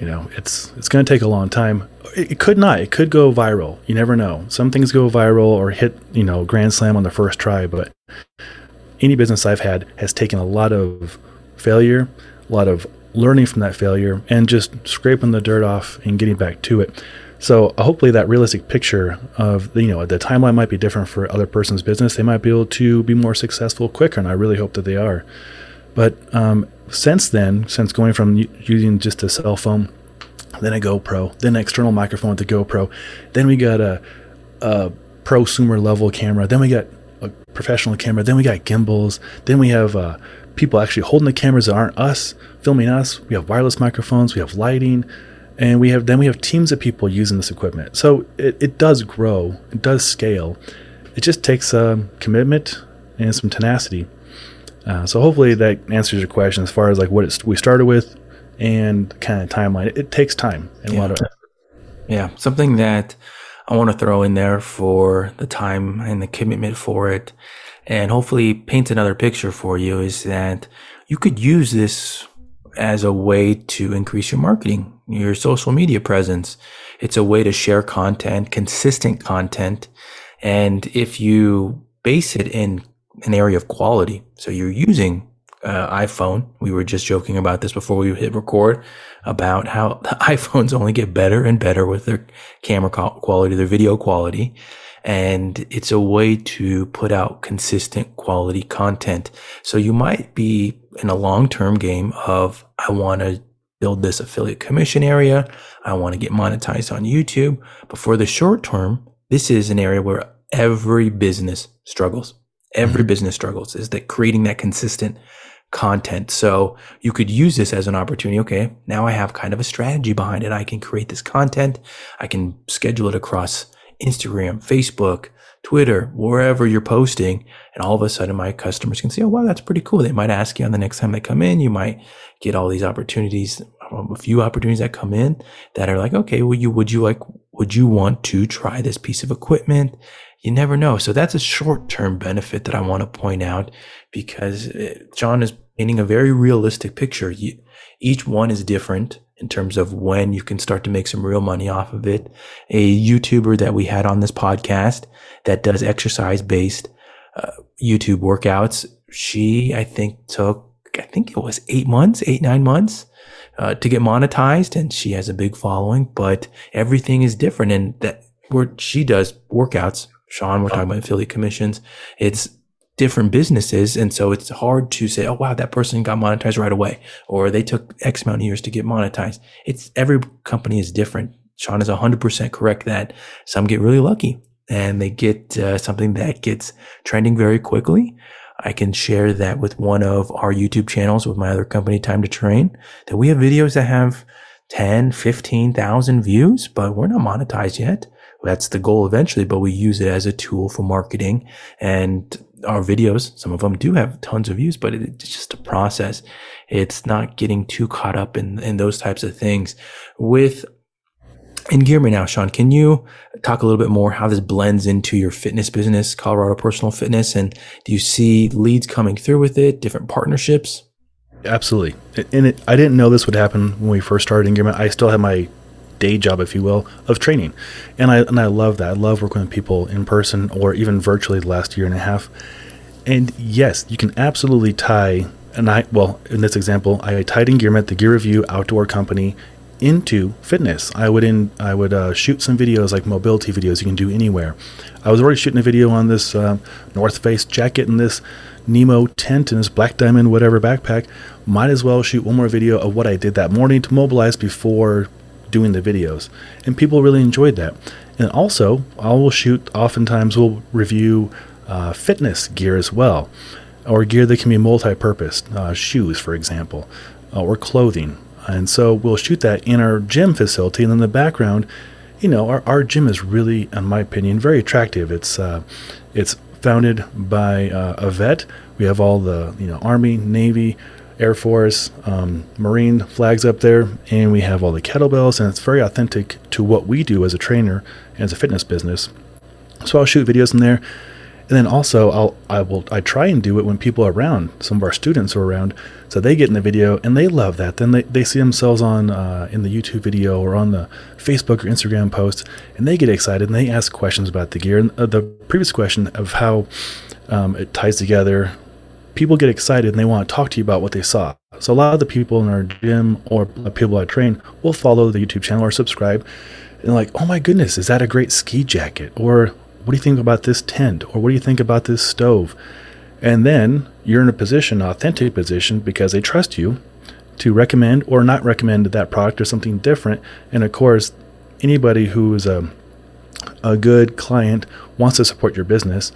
You 0.00 0.06
know, 0.06 0.30
it's 0.36 0.72
it's 0.76 0.88
going 0.88 1.04
to 1.04 1.12
take 1.12 1.22
a 1.22 1.28
long 1.28 1.48
time. 1.48 1.88
It, 2.16 2.32
it, 2.32 2.38
could 2.38 2.56
not. 2.56 2.80
It 2.80 2.92
could 2.92 3.10
go 3.10 3.32
viral. 3.32 3.78
You 3.86 3.96
never 3.96 4.14
know. 4.14 4.44
Some 4.48 4.70
things 4.70 4.92
go 4.92 5.10
viral 5.10 5.46
or 5.46 5.72
hit 5.72 5.98
you 6.12 6.22
know 6.22 6.44
grand 6.44 6.72
slam 6.72 6.96
on 6.96 7.02
the 7.02 7.10
first 7.10 7.40
try. 7.40 7.66
But 7.66 7.90
any 9.00 9.16
business 9.16 9.46
I've 9.46 9.60
had 9.60 9.86
has 9.96 10.12
taken 10.12 10.38
a 10.38 10.44
lot 10.44 10.72
of 10.72 11.18
failure, 11.56 12.08
a 12.48 12.52
lot 12.52 12.68
of 12.68 12.86
learning 13.12 13.46
from 13.46 13.60
that 13.60 13.74
failure, 13.74 14.22
and 14.28 14.48
just 14.48 14.86
scraping 14.86 15.30
the 15.32 15.40
dirt 15.40 15.64
off 15.64 15.98
and 16.04 16.18
getting 16.18 16.36
back 16.36 16.62
to 16.62 16.80
it. 16.80 17.02
So 17.38 17.68
uh, 17.78 17.84
hopefully 17.84 18.10
that 18.10 18.28
realistic 18.28 18.68
picture 18.68 19.18
of 19.38 19.74
you 19.74 19.88
know 19.88 20.04
the 20.04 20.18
timeline 20.18 20.54
might 20.54 20.68
be 20.68 20.76
different 20.76 21.08
for 21.08 21.30
other 21.32 21.46
person's 21.46 21.82
business. 21.82 22.16
They 22.16 22.22
might 22.22 22.42
be 22.42 22.50
able 22.50 22.66
to 22.66 23.02
be 23.02 23.14
more 23.14 23.34
successful 23.34 23.88
quicker, 23.88 24.20
and 24.20 24.28
I 24.28 24.32
really 24.32 24.56
hope 24.56 24.74
that 24.74 24.82
they 24.82 24.96
are. 24.96 25.24
But 25.94 26.16
um, 26.34 26.68
since 26.90 27.28
then, 27.28 27.66
since 27.66 27.92
going 27.92 28.12
from 28.12 28.36
using 28.36 28.98
just 28.98 29.22
a 29.22 29.28
cell 29.28 29.56
phone, 29.56 29.92
then 30.60 30.72
a 30.72 30.80
GoPro, 30.80 31.36
then 31.38 31.56
an 31.56 31.62
external 31.62 31.92
microphone 31.92 32.30
with 32.30 32.38
the 32.38 32.44
GoPro, 32.44 32.90
then 33.32 33.46
we 33.46 33.56
got 33.56 33.80
a, 33.80 34.02
a 34.60 34.92
prosumer 35.24 35.82
level 35.82 36.10
camera, 36.10 36.46
then 36.46 36.60
we 36.60 36.68
got 36.68 36.86
a 37.20 37.28
professional 37.52 37.96
camera, 37.96 38.22
then 38.22 38.36
we 38.36 38.42
got 38.42 38.64
gimbals, 38.64 39.20
then 39.44 39.58
we 39.58 39.68
have 39.68 39.96
uh, 39.96 40.18
people 40.56 40.80
actually 40.80 41.02
holding 41.02 41.26
the 41.26 41.32
cameras 41.32 41.66
that 41.66 41.74
aren't 41.74 41.96
us 41.98 42.34
filming 42.60 42.88
us. 42.88 43.20
We 43.22 43.34
have 43.34 43.48
wireless 43.48 43.80
microphones, 43.80 44.34
we 44.34 44.40
have 44.40 44.54
lighting 44.54 45.04
and 45.58 45.78
we 45.78 45.90
have 45.90 46.06
then 46.06 46.18
we 46.18 46.26
have 46.26 46.40
teams 46.40 46.72
of 46.72 46.80
people 46.80 47.08
using 47.08 47.36
this 47.36 47.50
equipment. 47.50 47.96
So 47.96 48.24
it, 48.38 48.60
it 48.60 48.78
does 48.78 49.02
grow, 49.02 49.56
it 49.70 49.82
does 49.82 50.04
scale. 50.04 50.56
It 51.16 51.20
just 51.20 51.44
takes 51.44 51.74
um, 51.74 52.10
commitment 52.18 52.82
and 53.18 53.34
some 53.34 53.50
tenacity. 53.50 54.06
Uh, 54.86 55.06
so 55.06 55.20
hopefully 55.20 55.54
that 55.54 55.78
answers 55.90 56.20
your 56.20 56.28
question 56.28 56.62
as 56.62 56.70
far 56.70 56.90
as 56.90 56.98
like 56.98 57.10
what 57.10 57.44
we 57.44 57.56
started 57.56 57.84
with 57.84 58.16
and 58.58 59.18
kind 59.20 59.42
of 59.42 59.50
timeline. 59.50 59.88
It, 59.88 59.98
it 59.98 60.10
takes 60.10 60.34
time 60.34 60.70
and 60.82 60.94
yeah. 60.94 60.98
a 60.98 61.00
lot 61.00 61.10
of 61.12 61.18
yeah 62.08 62.30
something 62.36 62.76
that 62.76 63.14
I 63.70 63.76
want 63.76 63.90
to 63.90 63.96
throw 63.96 64.22
in 64.22 64.34
there 64.34 64.60
for 64.60 65.32
the 65.38 65.46
time 65.46 66.00
and 66.00 66.20
the 66.20 66.26
commitment 66.26 66.76
for 66.76 67.10
it, 67.10 67.32
and 67.86 68.10
hopefully 68.10 68.52
paint 68.52 68.90
another 68.90 69.14
picture 69.14 69.52
for 69.52 69.78
you 69.78 70.00
is 70.00 70.24
that 70.24 70.68
you 71.06 71.16
could 71.16 71.38
use 71.38 71.72
this 71.72 72.26
as 72.76 73.04
a 73.04 73.12
way 73.12 73.54
to 73.54 73.92
increase 73.94 74.30
your 74.30 74.40
marketing 74.40 75.00
your 75.10 75.34
social 75.34 75.72
media 75.72 76.00
presence. 76.00 76.56
It's 77.00 77.16
a 77.16 77.24
way 77.24 77.42
to 77.42 77.52
share 77.52 77.82
content, 77.82 78.50
consistent 78.50 79.22
content. 79.22 79.88
And 80.42 80.86
if 80.94 81.20
you 81.20 81.84
base 82.02 82.36
it 82.36 82.48
in 82.48 82.84
an 83.24 83.34
area 83.34 83.56
of 83.56 83.68
quality, 83.68 84.22
so 84.36 84.50
you're 84.50 84.70
using 84.70 85.28
uh, 85.62 85.94
iPhone. 85.94 86.46
We 86.60 86.70
were 86.70 86.84
just 86.84 87.06
joking 87.06 87.36
about 87.36 87.60
this 87.60 87.72
before 87.72 87.96
we 87.96 88.14
hit 88.14 88.34
record 88.34 88.82
about 89.24 89.68
how 89.68 89.94
the 90.02 90.16
iPhones 90.20 90.72
only 90.72 90.92
get 90.92 91.14
better 91.14 91.44
and 91.44 91.58
better 91.58 91.86
with 91.86 92.06
their 92.06 92.26
camera 92.62 92.90
quality, 92.90 93.54
their 93.54 93.66
video 93.66 93.96
quality. 93.96 94.54
And 95.02 95.64
it's 95.70 95.90
a 95.92 96.00
way 96.00 96.36
to 96.36 96.86
put 96.86 97.10
out 97.10 97.40
consistent 97.40 98.16
quality 98.16 98.62
content. 98.62 99.30
So 99.62 99.78
you 99.78 99.94
might 99.94 100.34
be 100.34 100.78
in 101.02 101.08
a 101.08 101.14
long 101.14 101.48
term 101.48 101.76
game 101.76 102.12
of, 102.26 102.66
I 102.78 102.92
want 102.92 103.20
to 103.22 103.42
build 103.80 104.02
this 104.02 104.20
affiliate 104.20 104.60
commission 104.60 105.02
area. 105.02 105.50
I 105.84 105.94
want 105.94 106.12
to 106.12 106.18
get 106.18 106.32
monetized 106.32 106.94
on 106.94 107.04
YouTube. 107.04 107.58
But 107.88 107.98
for 107.98 108.18
the 108.18 108.26
short 108.26 108.62
term, 108.62 109.08
this 109.30 109.50
is 109.50 109.70
an 109.70 109.78
area 109.78 110.02
where 110.02 110.30
every 110.52 111.08
business 111.08 111.68
struggles. 111.84 112.34
Every 112.74 113.00
mm-hmm. 113.00 113.08
business 113.08 113.34
struggles 113.34 113.74
is 113.74 113.90
that 113.90 114.08
creating 114.08 114.44
that 114.44 114.58
consistent 114.58 115.18
content. 115.70 116.30
So 116.30 116.76
you 117.00 117.12
could 117.12 117.30
use 117.30 117.56
this 117.56 117.72
as 117.72 117.86
an 117.86 117.94
opportunity. 117.94 118.40
Okay. 118.40 118.72
Now 118.86 119.06
I 119.06 119.12
have 119.12 119.32
kind 119.32 119.52
of 119.52 119.60
a 119.60 119.64
strategy 119.64 120.12
behind 120.12 120.42
it. 120.42 120.52
I 120.52 120.64
can 120.64 120.80
create 120.80 121.08
this 121.08 121.22
content. 121.22 121.78
I 122.18 122.26
can 122.26 122.58
schedule 122.68 123.08
it 123.08 123.14
across 123.14 123.66
Instagram, 124.02 124.64
Facebook, 124.64 125.28
Twitter, 125.62 126.10
wherever 126.14 126.66
you're 126.66 126.80
posting. 126.80 127.44
And 127.74 127.84
all 127.84 127.94
of 127.94 128.02
a 128.02 128.08
sudden 128.08 128.34
my 128.34 128.52
customers 128.52 129.00
can 129.00 129.10
see, 129.10 129.22
oh, 129.22 129.28
wow, 129.28 129.44
that's 129.44 129.60
pretty 129.60 129.82
cool. 129.82 130.00
They 130.00 130.12
might 130.12 130.30
ask 130.30 130.58
you 130.58 130.64
on 130.64 130.72
the 130.72 130.78
next 130.78 130.98
time 130.98 131.12
they 131.12 131.20
come 131.20 131.42
in. 131.42 131.60
You 131.60 131.70
might 131.70 132.00
get 132.40 132.54
all 132.54 132.68
these 132.68 132.82
opportunities, 132.82 133.60
um, 133.90 134.10
a 134.10 134.16
few 134.16 134.42
opportunities 134.42 134.78
that 134.78 134.92
come 134.92 135.12
in 135.12 135.40
that 135.74 135.88
are 135.88 135.98
like, 135.98 136.14
okay, 136.14 136.42
would 136.42 136.60
you, 136.60 136.70
would 136.70 136.90
you 136.90 137.02
like, 137.02 137.20
would 137.52 137.74
you 137.74 137.86
want 137.86 138.24
to 138.24 138.46
try 138.46 138.80
this 138.80 138.96
piece 138.96 139.22
of 139.22 139.30
equipment? 139.30 139.94
You 140.40 140.50
never 140.50 140.76
know. 140.76 140.96
So 140.96 141.12
that's 141.12 141.34
a 141.34 141.38
short 141.38 141.88
term 141.88 142.18
benefit 142.18 142.64
that 142.64 142.74
I 142.74 142.80
want 142.80 143.02
to 143.02 143.20
point 143.20 143.42
out 143.42 143.70
because 144.10 144.68
uh, 144.68 144.94
Sean 145.14 145.42
is 145.42 145.52
painting 145.76 146.00
a 146.00 146.04
very 146.04 146.32
realistic 146.32 146.96
picture. 146.96 147.34
Each 148.00 148.26
one 148.26 148.50
is 148.50 148.64
different 148.64 149.20
in 149.36 149.48
terms 149.48 149.76
of 149.76 149.92
when 149.92 150.32
you 150.32 150.42
can 150.42 150.58
start 150.58 150.84
to 150.84 150.90
make 150.90 151.06
some 151.06 151.24
real 151.24 151.40
money 151.40 151.68
off 151.68 151.92
of 151.92 152.06
it. 152.06 152.32
A 152.70 152.98
YouTuber 152.98 153.58
that 153.58 153.74
we 153.74 153.86
had 153.86 154.06
on 154.06 154.20
this 154.20 154.30
podcast 154.30 155.04
that 155.44 155.62
does 155.62 155.82
exercise 155.82 156.42
based 156.42 156.88
uh, 157.36 157.52
YouTube 157.82 158.16
workouts, 158.18 158.86
she, 159.10 159.74
I 159.74 159.84
think, 159.84 160.26
took, 160.26 160.70
I 160.98 161.02
think 161.02 161.30
it 161.30 161.38
was 161.38 161.60
eight 161.68 161.86
months, 161.86 162.22
eight, 162.26 162.42
nine 162.42 162.62
months 162.62 163.06
uh, 163.58 163.74
to 163.74 163.88
get 163.88 164.00
monetized. 164.00 164.76
And 164.76 164.92
she 164.92 165.12
has 165.12 165.28
a 165.28 165.34
big 165.34 165.56
following, 165.56 166.10
but 166.14 166.48
everything 166.72 167.22
is 167.22 167.34
different. 167.34 167.72
And 167.72 167.98
that 168.00 168.24
where 168.48 168.72
she 168.78 169.04
does 169.04 169.34
workouts, 169.50 170.08
Sean, 170.30 170.62
we're 170.62 170.70
talking 170.70 170.84
about 170.84 170.98
affiliate 170.98 171.28
commissions. 171.28 171.80
It's 172.18 172.48
different 172.96 173.30
businesses. 173.30 173.96
And 173.96 174.12
so 174.14 174.30
it's 174.30 174.48
hard 174.48 174.90
to 174.92 175.08
say, 175.08 175.26
oh, 175.26 175.34
wow, 175.34 175.54
that 175.54 175.72
person 175.72 176.02
got 176.02 176.18
monetized 176.18 176.58
right 176.58 176.72
away, 176.72 177.00
or 177.28 177.50
they 177.50 177.62
took 177.62 177.94
X 178.00 178.22
amount 178.22 178.42
of 178.42 178.46
years 178.46 178.60
to 178.62 178.70
get 178.70 178.84
monetized. 178.84 179.40
It's 179.66 179.90
every 179.96 180.20
company 180.44 180.78
is 180.78 180.92
different. 180.92 181.34
Sean 181.56 181.82
is 181.82 181.88
100% 181.88 182.52
correct 182.52 182.84
that 182.86 183.12
some 183.44 183.66
get 183.66 183.80
really 183.80 184.00
lucky 184.00 184.40
and 184.68 185.02
they 185.02 185.10
get 185.10 185.58
uh, 185.58 185.76
something 185.76 186.14
that 186.14 186.42
gets 186.42 186.72
trending 187.04 187.36
very 187.36 187.58
quickly. 187.58 188.14
I 188.60 188.72
can 188.72 188.92
share 188.92 189.32
that 189.32 189.58
with 189.58 189.78
one 189.78 190.02
of 190.02 190.30
our 190.32 190.52
YouTube 190.52 190.88
channels 190.88 191.26
with 191.26 191.36
my 191.36 191.48
other 191.48 191.64
company, 191.64 191.98
Time 191.98 192.22
to 192.22 192.28
Train, 192.28 192.76
that 193.06 193.16
we 193.16 193.28
have 193.28 193.38
videos 193.38 193.74
that 193.74 193.86
have 193.86 194.24
10, 194.68 195.12
15,000 195.12 196.22
views, 196.22 196.68
but 196.68 196.94
we're 196.94 197.08
not 197.08 197.20
monetized 197.20 197.78
yet. 197.78 198.06
That's 198.42 198.68
the 198.68 198.78
goal 198.78 199.06
eventually, 199.06 199.44
but 199.44 199.58
we 199.58 199.72
use 199.72 200.00
it 200.00 200.08
as 200.08 200.26
a 200.26 200.32
tool 200.32 200.68
for 200.68 200.82
marketing 200.82 201.46
and 201.80 202.42
our 202.64 202.82
videos, 202.82 203.38
some 203.38 203.52
of 203.52 203.60
them 203.60 203.76
do 203.76 203.94
have 203.94 204.20
tons 204.20 204.48
of 204.48 204.56
views, 204.56 204.76
but 204.76 204.94
it's 204.94 205.28
just 205.28 205.54
a 205.54 205.56
process. 205.56 206.22
It's 206.68 207.06
not 207.06 207.36
getting 207.36 207.64
too 207.66 207.88
caught 207.88 208.16
up 208.16 208.36
in, 208.36 208.58
in 208.62 208.76
those 208.76 208.98
types 208.98 209.22
of 209.22 209.36
things. 209.36 209.76
With 210.18 210.64
Engearment 211.66 212.12
now, 212.12 212.26
Sean, 212.26 212.50
can 212.50 212.70
you 212.70 213.04
talk 213.42 213.62
a 213.62 213.66
little 213.66 213.78
bit 213.78 213.90
more 213.90 214.10
how 214.10 214.28
this 214.28 214.40
blends 214.40 214.86
into 214.86 215.16
your 215.16 215.30
fitness 215.30 215.70
business, 215.70 216.14
Colorado 216.14 216.54
Personal 216.54 216.90
Fitness, 216.90 217.36
and 217.36 217.56
do 217.84 217.92
you 217.92 217.98
see 217.98 218.48
leads 218.48 218.86
coming 218.86 219.16
through 219.16 219.38
with 219.38 219.56
it, 219.56 219.80
different 219.80 220.08
partnerships? 220.08 220.84
Absolutely. 221.44 221.94
And 222.32 222.48
it, 222.48 222.60
I 222.66 222.76
didn't 222.76 222.96
know 222.96 223.08
this 223.08 223.26
would 223.26 223.34
happen 223.34 223.72
when 223.80 223.90
we 223.90 224.00
first 224.00 224.26
started 224.26 224.52
Engearment. 224.52 224.74
I 224.74 224.88
still 224.88 225.08
have 225.08 225.20
my 225.20 225.48
day 226.00 226.18
job, 226.18 226.40
if 226.40 226.54
you 226.54 226.62
will, 226.62 226.86
of 227.06 227.20
training. 227.20 227.52
And 227.96 228.10
I 228.10 228.18
and 228.22 228.40
I 228.40 228.46
love 228.46 228.78
that. 228.78 228.88
I 228.88 228.92
love 228.92 229.22
working 229.22 229.42
with 229.42 229.50
people 229.50 229.86
in 229.86 230.04
person 230.04 230.50
or 230.50 230.74
even 230.74 231.00
virtually 231.00 231.38
the 231.38 231.48
last 231.48 231.76
year 231.76 231.86
and 231.86 231.94
a 231.94 231.98
half. 231.98 232.28
And 233.06 233.32
yes, 233.38 233.86
you 233.88 233.96
can 233.96 234.12
absolutely 234.18 234.72
tie 234.72 235.26
and 235.54 235.70
I 235.70 235.84
well, 235.92 236.20
in 236.30 236.40
this 236.40 236.56
example, 236.56 237.00
I 237.02 237.22
tied 237.22 237.48
Engearment, 237.48 237.86
the 237.86 237.94
gear 237.94 238.12
review 238.12 238.44
outdoor 238.48 238.86
company, 238.86 239.36
into 239.80 240.34
fitness. 240.42 240.92
I 240.94 241.08
would 241.08 241.24
in 241.24 241.50
I 241.58 241.74
would 241.74 241.92
uh, 241.92 242.12
shoot 242.12 242.42
some 242.42 242.56
videos 242.56 242.92
like 242.92 243.06
mobility 243.06 243.52
videos 243.52 243.80
you 243.80 243.86
can 243.86 243.96
do 243.96 244.10
anywhere. 244.10 244.54
I 245.04 245.10
was 245.10 245.20
already 245.20 245.38
shooting 245.38 245.58
a 245.58 245.62
video 245.62 245.90
on 245.90 246.08
this 246.08 246.34
uh, 246.34 246.58
North 246.94 247.18
Face 247.18 247.44
jacket 247.44 247.88
and 247.88 247.98
this 247.98 248.20
Nemo 248.66 249.06
tent 249.06 249.52
and 249.52 249.58
this 249.58 249.68
Black 249.68 249.96
Diamond 249.96 250.30
whatever 250.30 250.60
backpack. 250.60 251.06
Might 251.46 251.70
as 251.70 251.82
well 251.82 252.02
shoot 252.02 252.24
one 252.24 252.36
more 252.36 252.48
video 252.48 252.78
of 252.78 252.94
what 252.94 253.06
I 253.06 253.16
did 253.16 253.34
that 253.34 253.50
morning 253.50 253.82
to 253.82 253.94
mobilize 253.94 254.36
before 254.36 255.08
doing 255.50 255.72
the 255.72 255.82
videos, 255.82 256.28
and 256.64 256.76
people 256.76 257.02
really 257.02 257.20
enjoyed 257.20 257.56
that. 257.56 257.74
And 258.18 258.30
also, 258.30 258.82
I 258.98 259.12
will 259.12 259.30
shoot. 259.30 259.68
Oftentimes, 259.74 260.36
we'll 260.36 260.62
review 260.72 261.30
uh, 261.66 261.92
fitness 261.92 262.48
gear 262.48 262.76
as 262.76 262.92
well, 262.92 263.28
or 263.86 264.04
gear 264.04 264.26
that 264.26 264.40
can 264.40 264.50
be 264.50 264.58
multi-purpose, 264.58 265.42
uh, 265.54 265.72
shoes, 265.72 266.18
for 266.18 266.34
example, 266.34 266.88
uh, 267.34 267.42
or 267.42 267.56
clothing. 267.56 268.18
And 268.46 268.68
so 268.68 268.92
we'll 268.92 269.16
shoot 269.16 269.40
that 269.40 269.66
in 269.66 269.80
our 269.80 270.00
gym 270.00 270.34
facility, 270.34 270.82
and 270.82 270.92
in 270.92 270.98
the 270.98 271.08
background, 271.08 271.66
you 272.20 272.28
know, 272.28 272.48
our, 272.48 272.62
our 272.66 272.84
gym 272.84 273.08
is 273.08 273.24
really, 273.24 273.68
in 273.72 273.84
my 273.84 274.00
opinion, 274.00 274.38
very 274.38 274.58
attractive. 274.58 275.10
It's 275.10 275.38
uh, 275.38 275.62
it's 276.14 276.34
founded 276.60 277.04
by 277.14 277.70
uh, 277.70 277.94
a 277.98 278.10
vet. 278.10 278.44
We 278.78 278.84
have 278.84 279.00
all 279.00 279.18
the 279.18 279.54
you 279.58 279.66
know 279.66 279.78
Army, 279.78 280.16
Navy, 280.16 280.76
Air 281.20 281.34
Force, 281.34 281.90
um, 282.04 282.44
Marine 282.58 283.00
flags 283.00 283.44
up 283.44 283.60
there, 283.60 283.88
and 284.10 284.32
we 284.32 284.40
have 284.40 284.62
all 284.62 284.72
the 284.72 284.82
kettlebells, 284.82 285.38
and 285.38 285.48
it's 285.48 285.60
very 285.60 285.80
authentic 285.80 286.38
to 286.50 286.64
what 286.64 286.86
we 286.86 287.04
do 287.04 287.24
as 287.24 287.34
a 287.34 287.38
trainer 287.38 287.84
and 288.14 288.22
as 288.22 288.32
a 288.32 288.36
fitness 288.36 288.64
business. 288.64 289.08
So 289.84 289.98
I'll 289.98 290.04
shoot 290.04 290.26
videos 290.26 290.52
in 290.52 290.60
there 290.60 290.80
and 291.50 291.56
then 291.56 291.66
also 291.66 292.10
I'll 292.12 292.36
I 292.48 292.62
will 292.62 292.84
I 292.92 293.00
try 293.00 293.26
and 293.26 293.42
do 293.42 293.58
it 293.58 293.64
when 293.64 293.76
people 293.76 294.06
are 294.06 294.12
around. 294.12 294.50
Some 294.60 294.76
of 294.76 294.84
our 294.84 294.92
students 294.92 295.34
are 295.34 295.42
around, 295.42 295.74
so 296.08 296.20
they 296.20 296.36
get 296.36 296.46
in 296.46 296.54
the 296.54 296.60
video 296.60 297.00
and 297.02 297.16
they 297.16 297.26
love 297.26 297.56
that. 297.56 297.78
Then 297.78 297.90
they, 297.90 298.02
they 298.02 298.22
see 298.22 298.38
themselves 298.38 298.80
on 298.80 299.10
uh, 299.10 299.48
in 299.50 299.64
the 299.64 299.68
YouTube 299.68 300.00
video 300.00 300.40
or 300.40 300.54
on 300.54 300.70
the 300.70 300.88
Facebook 301.16 301.64
or 301.64 301.68
Instagram 301.68 302.12
post, 302.12 302.48
and 302.76 302.86
they 302.86 302.96
get 302.96 303.08
excited 303.08 303.48
and 303.48 303.54
they 303.54 303.68
ask 303.68 303.92
questions 303.92 304.28
about 304.28 304.52
the 304.52 304.60
gear. 304.60 304.78
And 304.78 304.92
uh, 304.98 305.06
the 305.06 305.22
previous 305.22 305.72
question 305.72 306.06
of 306.08 306.34
how 306.34 306.66
um, 307.28 307.56
it 307.56 307.74
ties 307.74 307.96
together, 307.96 308.52
people 309.20 309.36
get 309.36 309.50
excited 309.50 309.90
and 309.90 309.98
they 309.98 310.04
want 310.06 310.26
to 310.26 310.34
talk 310.34 310.48
to 310.48 310.56
you 310.56 310.64
about 310.64 310.80
what 310.80 310.92
they 310.92 311.02
saw. 311.02 311.34
So 311.58 311.74
a 311.74 311.74
lot 311.74 311.92
of 311.92 312.00
the 312.00 312.06
people 312.06 312.40
in 312.42 312.48
our 312.48 312.62
gym 312.62 313.22
or 313.26 313.44
people 313.44 313.98
I 313.98 314.06
train 314.06 314.40
will 314.62 314.72
follow 314.72 315.10
the 315.10 315.18
YouTube 315.18 315.42
channel 315.42 315.62
or 315.62 315.70
subscribe. 315.70 316.26
And 316.82 316.94
like, 316.94 317.10
oh 317.20 317.26
my 317.26 317.38
goodness, 317.38 317.76
is 317.76 317.88
that 317.88 318.00
a 318.00 318.06
great 318.06 318.32
ski 318.32 318.64
jacket? 318.64 319.12
Or 319.14 319.48
what 319.84 319.90
do 319.90 319.96
you 319.98 320.02
think 320.02 320.18
about 320.18 320.44
this 320.44 320.62
tent? 320.62 321.04
Or 321.14 321.20
what 321.20 321.28
do 321.28 321.34
you 321.34 321.40
think 321.40 321.60
about 321.60 321.84
this 321.84 322.00
stove? 322.00 322.56
And 323.20 323.44
then 323.44 323.86
you're 324.06 324.22
in 324.22 324.28
a 324.30 324.32
position, 324.32 324.80
an 324.80 324.88
authentic 324.88 325.34
position, 325.34 325.80
because 325.80 326.12
they 326.12 326.22
trust 326.22 326.56
you 326.56 326.80
to 327.40 327.52
recommend 327.52 328.04
or 328.06 328.24
not 328.24 328.42
recommend 328.42 328.86
that 328.86 329.10
product 329.10 329.38
or 329.38 329.44
something 329.44 329.76
different. 329.80 330.22
And 330.50 330.64
of 330.64 330.72
course, 330.72 331.12
anybody 331.60 332.06
who 332.06 332.34
is 332.34 332.46
a, 332.46 332.70
a 333.62 333.76
good 333.76 334.16
client 334.16 334.64
wants 334.96 335.18
to 335.18 335.26
support 335.26 335.56
your 335.56 335.66
business 335.66 336.10